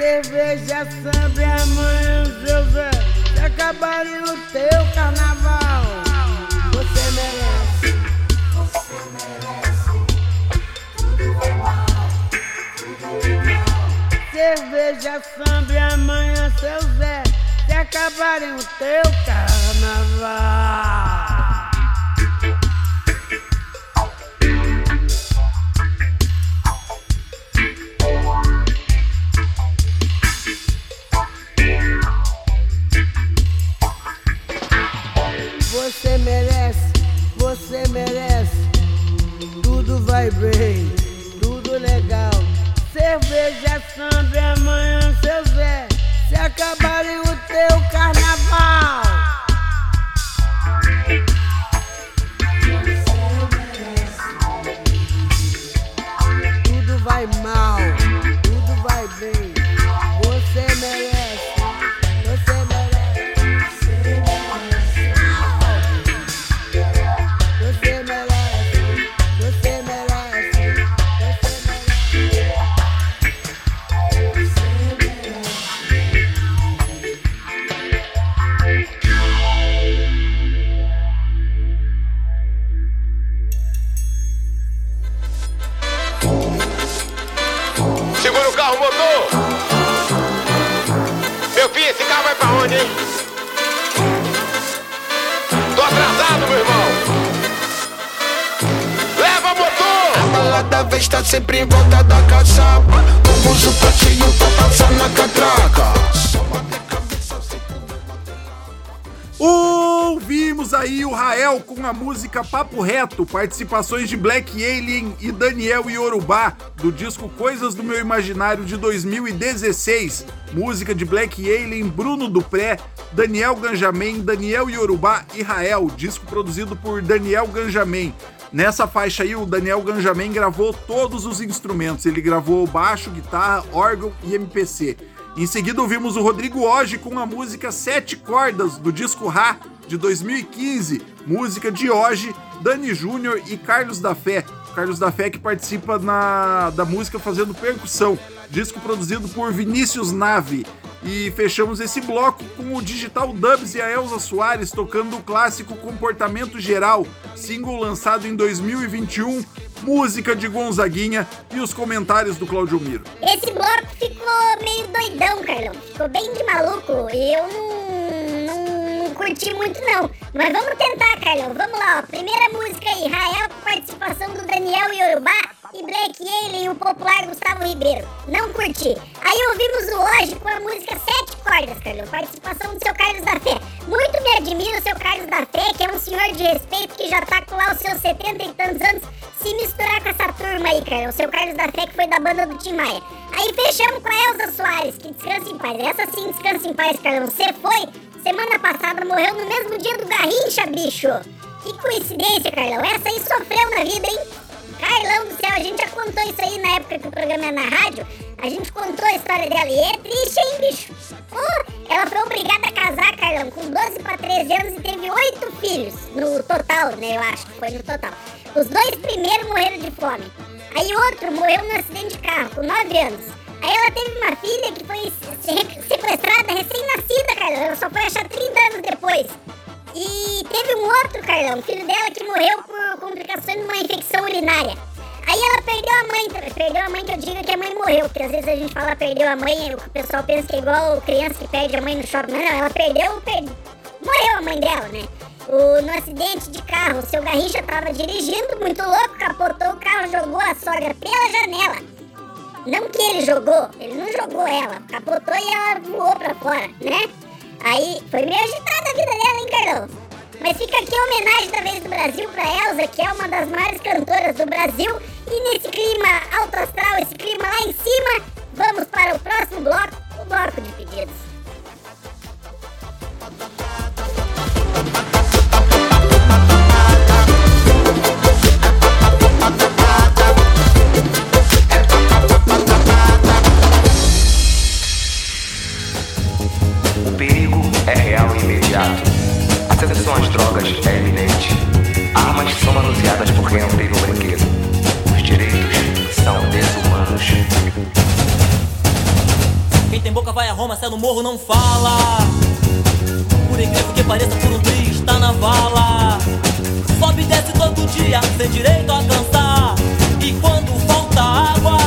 [0.00, 2.90] Cerveja, samba e amanhã, seu Zé.
[3.34, 5.84] Se acabarem o teu carnaval,
[6.72, 7.92] você merece.
[8.54, 9.92] Você merece.
[10.96, 11.84] Tudo vai mal,
[12.78, 13.60] tudo legal.
[14.32, 17.22] Cerveja, samba e amanhã, seu Zé.
[17.66, 21.29] Se acabarem o teu carnaval.
[40.38, 40.88] Bem,
[41.40, 42.30] tudo legal.
[42.92, 45.88] Cerveja, samba amanhã, seu Zé.
[46.28, 47.20] Se acabarem
[112.10, 118.00] música Papo Reto, participações de Black Alien e Daniel Yorubá, do disco Coisas do Meu
[118.00, 120.26] Imaginário de 2016.
[120.52, 122.78] Música de Black Alien, Bruno Dupré,
[123.12, 128.12] Daniel Ganjamin, Daniel Yorubá e Rael, disco produzido por Daniel Ganjamin.
[128.52, 132.06] Nessa faixa aí, o Daniel Ganjamin gravou todos os instrumentos.
[132.06, 134.96] Ele gravou baixo, guitarra, órgão e MPC.
[135.36, 139.96] Em seguida, ouvimos o Rodrigo Oji com a música Sete Cordas, do disco Ra, de
[139.96, 141.02] 2015.
[141.24, 144.44] Música de Oji, Dani Júnior e Carlos da Fé.
[144.74, 148.18] Carlos da Fé que participa na, da música fazendo percussão.
[148.50, 150.66] Disco produzido por Vinícius Nave.
[151.02, 155.74] E fechamos esse bloco com o Digital Dubs e a Elza Soares tocando o clássico
[155.76, 159.42] Comportamento Geral, single lançado em 2021,
[159.82, 163.04] música de Gonzaguinha e os comentários do Claudio Miro.
[163.22, 165.74] Esse bloco ficou meio doidão, Carlão.
[165.74, 166.92] Ficou bem de maluco.
[166.92, 167.46] Eu
[168.46, 170.10] não, não curti muito, não.
[170.34, 171.52] Mas vamos tentar, Carlão.
[171.54, 172.06] Vamos lá, ó.
[172.06, 177.26] Primeira música aí, Rael com participação do Daniel Yorubá e Black Alien e o popular
[177.26, 178.06] Gustavo Ribeiro.
[178.26, 178.96] Não curti.
[179.20, 182.06] Aí ouvimos o Hoje com a música Sete Cordas, Carlão.
[182.08, 183.60] Participação do seu Carlos da Fé.
[183.86, 187.08] Muito me admira o seu Carlos da Fé, que é um senhor de respeito que
[187.08, 189.02] já tá com lá os seus 70 e tantos anos
[189.40, 191.10] se misturar com essa turma aí, Carlão.
[191.10, 193.02] O seu Carlos da Fé que foi da banda do Tim Maia.
[193.32, 195.78] Aí fechamos com a Elza Soares, que descansa em paz.
[195.78, 197.26] Essa sim descansa em paz, Carlão.
[197.26, 197.88] Você foi,
[198.22, 201.08] semana passada, morreu no mesmo dia do Garrincha, bicho.
[201.62, 202.84] Que coincidência, Carlão.
[202.84, 204.49] Essa aí sofreu na vida, hein?
[204.80, 207.52] Carlão do céu, a gente já contou isso aí na época que o programa era
[207.52, 208.06] na rádio.
[208.38, 210.94] A gente contou a história dela e é triste, hein, bicho?
[211.28, 211.38] Pô,
[211.88, 215.94] ela foi obrigada a casar, Carlão, com 12 para 13 anos e teve 8 filhos
[216.14, 217.16] no total, né?
[217.16, 218.12] Eu acho que foi no total.
[218.56, 220.32] Os dois primeiros morreram de fome.
[220.76, 223.24] Aí outro morreu num acidente de carro, com 9 anos.
[223.62, 225.12] Aí ela teve uma filha que foi
[225.82, 227.62] sequestrada, recém-nascida, Carlão.
[227.62, 229.26] Ela só foi achar 30 anos depois.
[229.94, 234.76] E teve um outro, Carlão, filho dela que morreu por complicações de uma infecção urinária.
[235.26, 238.08] Aí ela perdeu a mãe, perdeu a mãe que eu digo que a mãe morreu,
[238.08, 241.00] porque às vezes a gente fala perdeu a mãe, o pessoal pensa que é igual
[241.02, 242.32] criança que perde a mãe no shopping.
[242.32, 243.50] Não, ela perdeu, perde...
[244.04, 245.06] morreu a mãe dela, né?
[245.48, 250.10] O, no acidente de carro, o seu Garrincha tava dirigindo, muito louco, capotou o carro,
[250.10, 251.76] jogou a sogra pela janela.
[252.66, 257.08] Não que ele jogou, ele não jogou ela, capotou e ela voou pra fora, né?
[257.62, 259.88] Aí foi meio agitada a vida dela, hein, Carlão?
[260.40, 263.48] Mas fica aqui a homenagem da vez do Brasil pra Elza, que é uma das
[263.48, 265.00] maiores cantoras do Brasil.
[265.30, 266.08] E nesse clima
[266.40, 270.72] alto astral, esse clima lá em cima, vamos para o próximo bloco, o bloco de
[270.72, 271.29] pedidos.
[287.90, 289.02] É real e imediato.
[289.68, 291.48] A sedução às drogas é eminente.
[292.14, 294.46] Armas são manuseadas por quem não teve um brinquedo.
[295.12, 297.22] Os direitos são desumanos.
[299.90, 302.18] Quem tem boca vai a Roma, é no morro não fala.
[303.48, 306.18] Por incrível que pareça, por um triz está na vala.
[307.00, 309.74] Sobe e desce todo dia, sem direito a cansar.
[310.20, 311.78] E quando falta água,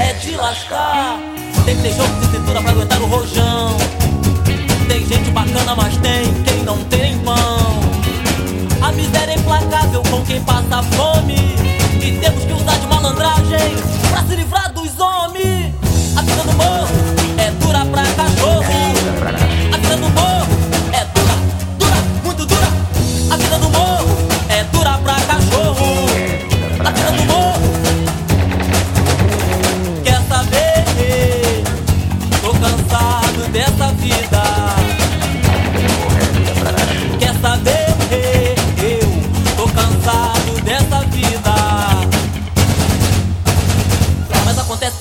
[0.00, 1.20] é de lascar.
[1.64, 3.76] Tem que ter jogo de cintura pra aguentar o rojão.
[5.46, 7.34] Bacana, mas tem quem não tem pão.
[8.82, 11.36] A miséria é implacável com quem passa fome.
[12.02, 13.76] E temos que usar de malandragem
[14.10, 15.74] pra se livrar dos homens.
[16.16, 17.15] A vida do morro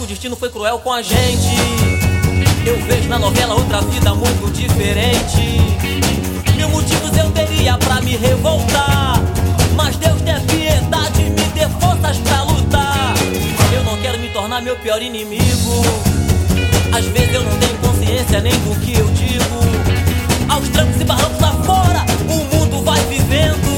[0.06, 1.56] o destino foi cruel com a gente.
[2.64, 5.60] Eu vejo na novela outra vida muito diferente.
[6.56, 9.20] Mil motivos eu teria pra me revoltar.
[9.76, 13.16] Mas Deus dê piedade, me dê forças pra lutar.
[13.74, 15.82] Eu não quero me tornar meu pior inimigo.
[16.95, 20.53] Às vezes eu não tenho consciência nem do que eu digo.
[20.53, 23.74] Aos trancos e barrancos lá fora, o mundo vai vivendo.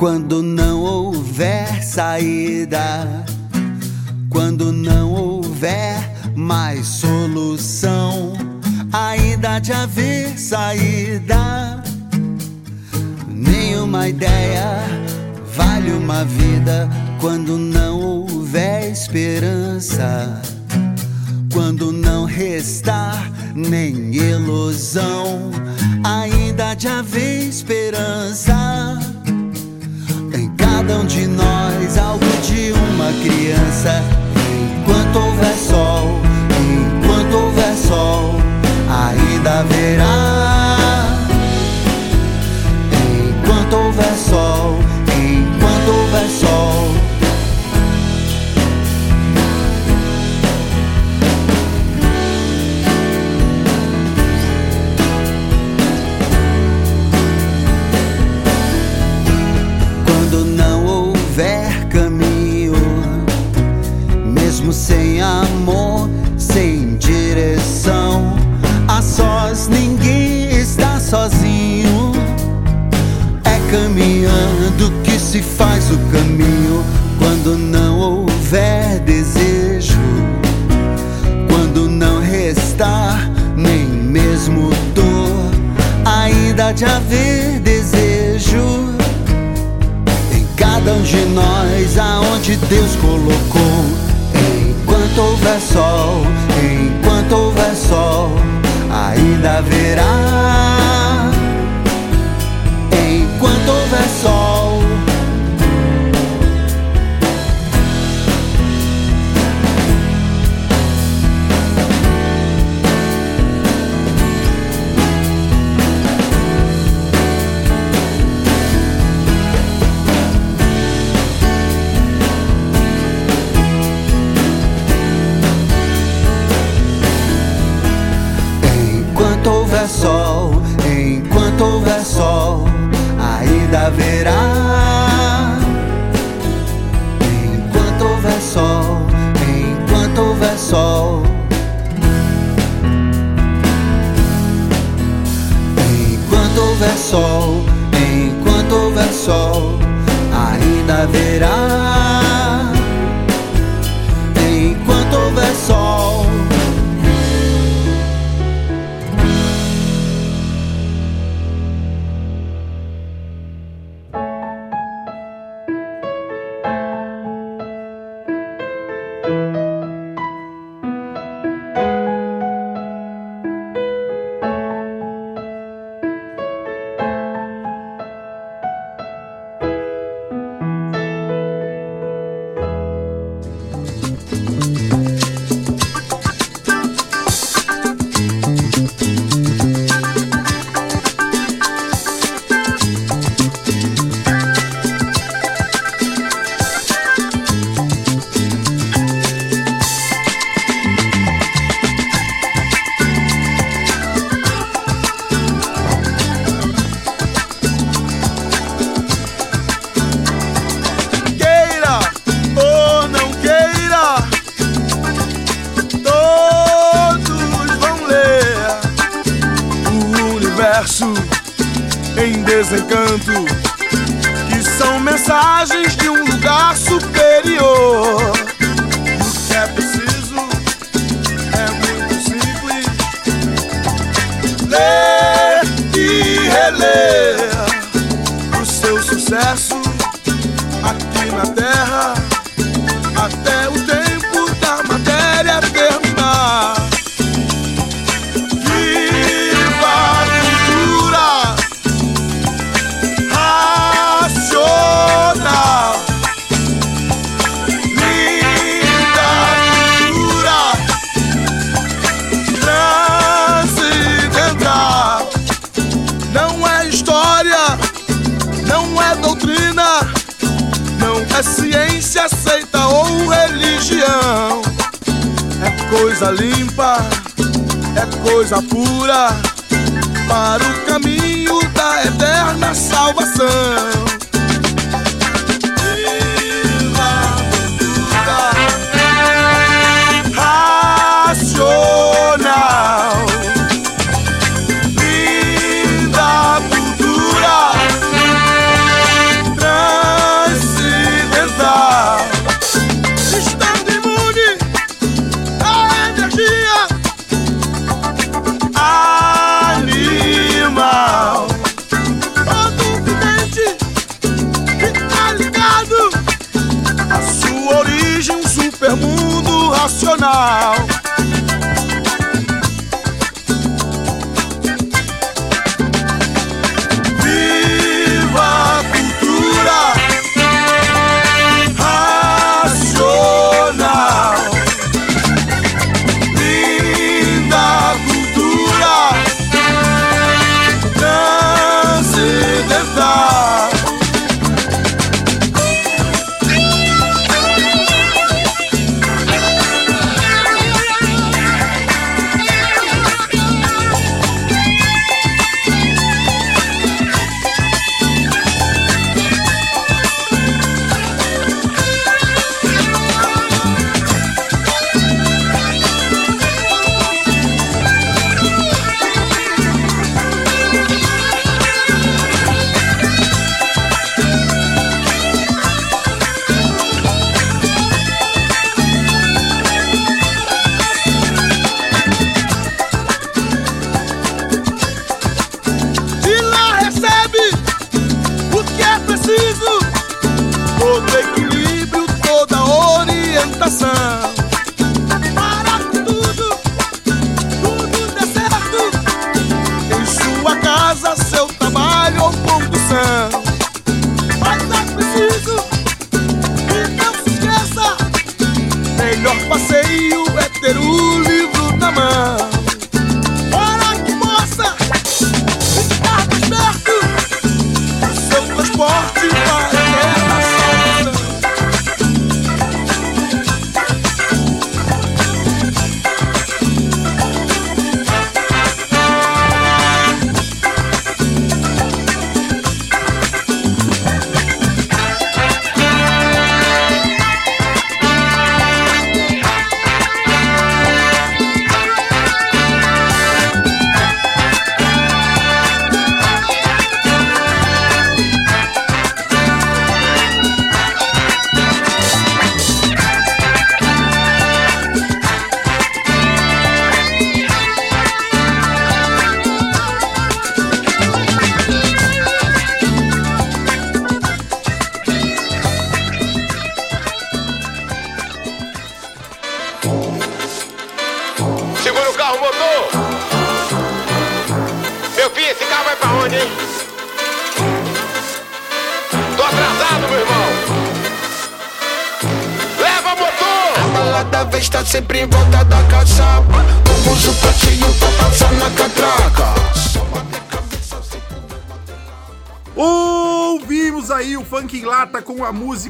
[0.00, 3.06] Quando não houver saída,
[4.30, 8.32] quando não houver mais solução,
[8.90, 11.84] ainda de haver saída.
[13.28, 14.78] Nenhuma ideia
[15.54, 16.88] vale uma vida
[17.20, 20.40] quando não houver esperança.
[21.52, 25.50] Quando não restar nem ilusão,
[26.02, 28.79] ainda de haver esperança.
[30.92, 34.02] Um de nós, algo de uma criança.
[34.82, 36.20] Enquanto houver sol,
[36.58, 38.34] enquanto houver sol,
[38.88, 41.16] ainda haverá.
[42.92, 44.78] Enquanto houver sol,
[45.16, 46.79] enquanto houver sol.
[75.30, 76.84] Se faz o caminho.
[77.16, 80.00] Quando não houver desejo,
[81.48, 85.50] quando não restar nem mesmo dor,
[86.04, 88.92] ainda de haver desejo
[90.32, 93.84] em cada um de nós, aonde Deus colocou.
[94.68, 96.22] Enquanto houver sol,
[96.60, 98.32] enquanto houver sol,
[98.90, 100.39] ainda haverá.
[133.98, 134.59] Ainda
[275.90, 276.98] coisa limpa,
[277.96, 279.36] é coisa pura,
[280.28, 283.48] para o caminho da eterna salvação.
[291.96, 293.29] Racional.
[319.90, 320.99] nacional.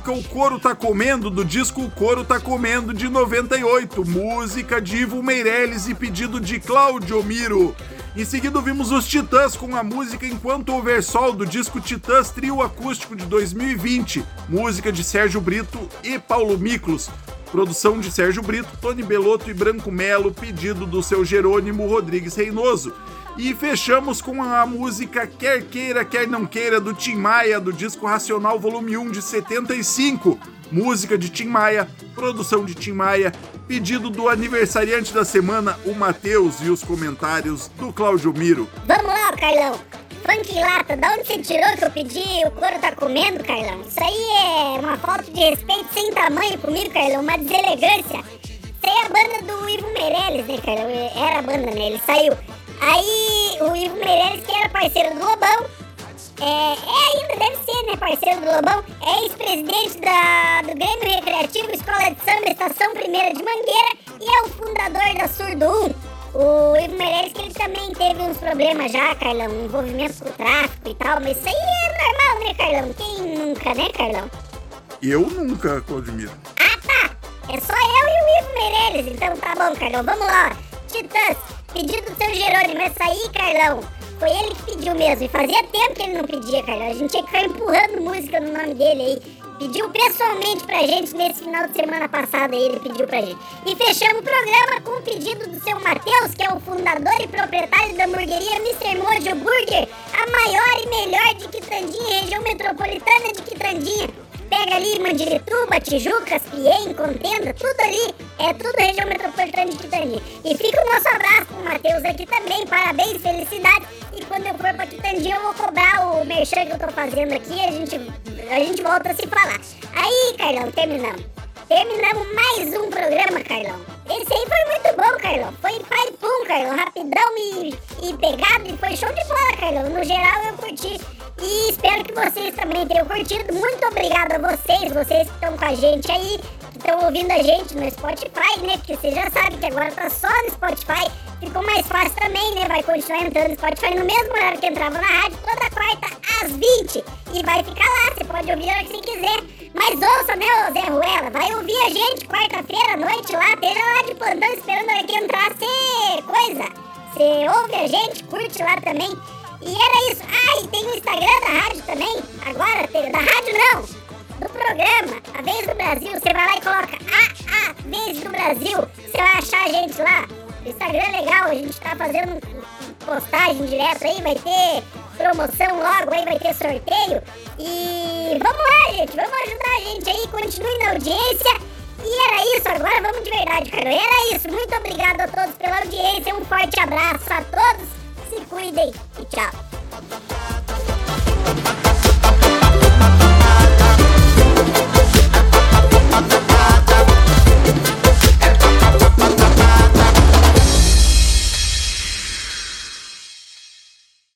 [0.01, 4.97] música O Coro Tá Comendo, do disco O Coro Tá Comendo de 98, música de
[4.97, 7.77] Ivo Meirelles e pedido de Cláudio Miro.
[8.17, 12.63] Em seguida ouvimos os Titãs com a música Enquanto Houver Sol do disco Titãs Trio
[12.63, 17.11] Acústico de 2020, música de Sérgio Brito e Paulo Miklos.
[17.51, 22.95] Produção de Sérgio Brito, Tony Belotto e Branco Melo, pedido do seu Jerônimo Rodrigues Reinoso.
[23.41, 28.07] E fechamos com a música Quer Queira, Quer Não Queira, do Tim Maia, do disco
[28.07, 30.39] Racional Volume 1 de 75.
[30.71, 33.33] Música de Tim Maia, produção de Tim Maia,
[33.67, 38.69] pedido do aniversariante da semana, o Matheus, e os comentários do Claudio Miro.
[38.85, 39.81] Vamos lá, Carlão.
[40.23, 43.81] Funk lata, da onde você tirou que eu pedi o couro tá comendo, Carlão?
[43.81, 48.23] Isso aí é uma falta de respeito sem tamanho comigo, Carlão, uma deselegância.
[48.53, 50.91] Isso aí é a banda do Ivo Meirelles, né, Carlão?
[50.91, 51.87] Era a banda, né?
[51.87, 52.37] Ele saiu.
[52.81, 55.67] Aí o Ivo Meirelles, que era parceiro do Lobão,
[56.41, 62.11] é, é ainda, deve ser, né, parceiro do Lobão, é ex-presidente do Grêmio Recreativo Escola
[62.11, 66.11] de Samba Estação Primeira de Mangueira e é o fundador da Surdo 1.
[66.33, 70.89] O Ivo Meirelles que ele também teve uns problemas já, Carlão, envolvimento com o tráfico
[70.89, 72.95] e tal, mas isso aí é normal, né, Carlão?
[72.95, 74.31] Quem nunca, né, Carlão?
[75.03, 76.33] Eu nunca, Claudimiro.
[76.59, 77.17] Ah, tá!
[77.53, 80.57] É só eu e o Ivo Meirelles, então tá bom, Carlão, vamos lá.
[80.89, 81.37] Titãs,
[81.73, 83.81] pedido do seu Jerônimo, essa aí, Carlão,
[84.19, 87.11] foi ele que pediu mesmo, e fazia tempo que ele não pedia, Carlão, a gente
[87.11, 89.41] tinha que ficar empurrando música no nome dele aí.
[89.59, 93.37] Pediu pessoalmente pra gente nesse final de semana passada, ele pediu pra gente.
[93.67, 97.29] E fechamos o programa com o pedido do seu Matheus, que é o fundador e
[97.29, 98.97] proprietário da hamburgueria Mr.
[98.97, 104.30] Mojo Burger, a maior e melhor de Quitandinha, região metropolitana de Quitandinha.
[104.51, 108.15] Pega ali Mandirituba, Tijucas, Piem, Contenda, tudo ali.
[108.37, 110.21] É tudo região metropolitana de Quitandinha.
[110.45, 112.67] E fica o nosso abraço pro Matheus aqui também.
[112.67, 113.89] Parabéns, felicidades.
[114.13, 117.33] E quando eu for pra Quitandinha, eu vou cobrar o merchan que eu tô fazendo
[117.33, 117.61] aqui.
[117.61, 117.95] A gente,
[118.51, 119.61] a gente volta a se falar.
[119.95, 121.40] Aí, Carlão, terminamos.
[121.71, 123.81] Terminamos mais um programa, Carlão.
[124.07, 125.55] Esse aí foi muito bom, Carlão.
[125.61, 126.77] Foi pai pum, Carlão.
[126.77, 127.69] Rapidão e,
[128.03, 128.67] e pegado.
[128.67, 129.89] E foi show de bola, Carlão.
[129.89, 131.01] No geral, eu curti.
[131.41, 133.55] E espero que vocês também tenham curtido.
[133.55, 136.41] Muito obrigado a vocês, vocês que estão com a gente aí,
[136.81, 138.79] estão ouvindo a gente no Spotify, né?
[138.79, 141.11] Porque você já sabe que agora tá só no Spotify.
[141.39, 142.67] Ficou mais fácil também, né?
[142.67, 146.07] Vai continuar entrando no Spotify no mesmo horário que entrava na rádio, toda quarta
[146.43, 147.05] às 20.
[147.35, 149.71] E vai ficar lá, você pode ouvir a hora que você quiser.
[149.75, 151.31] Mas ouça, né, Zé Ruela?
[151.31, 155.05] Vai ouvir a gente quarta-feira à noite lá, esteja lá de plantão esperando a hora
[155.05, 156.65] que entrar, você coisa.
[157.13, 159.11] Você ouve a gente, curte lá também.
[159.63, 160.23] E era isso.
[160.25, 162.17] Ah, e tem o Instagram da rádio também.
[162.47, 164.00] Agora, da rádio não.
[164.41, 166.13] Do programa, A Vez do Brasil.
[166.13, 168.79] Você vai lá e coloca A, A, Vez do Brasil.
[168.97, 170.27] Você vai achar a gente lá.
[170.65, 172.41] O Instagram é legal, a gente tá fazendo
[173.05, 174.23] postagem direto aí.
[174.23, 174.83] Vai ter
[175.19, 177.23] promoção logo aí, vai ter sorteio.
[177.59, 179.15] E vamos lá, gente.
[179.15, 180.27] Vamos ajudar a gente aí.
[180.29, 181.61] Continue na audiência.
[182.03, 183.93] E era isso, agora vamos de verdade, cara.
[183.93, 184.49] Era isso.
[184.51, 186.35] Muito obrigado a todos pela audiência.
[186.35, 187.87] Um forte abraço a todos.
[188.31, 189.51] Se cuidem e tchau.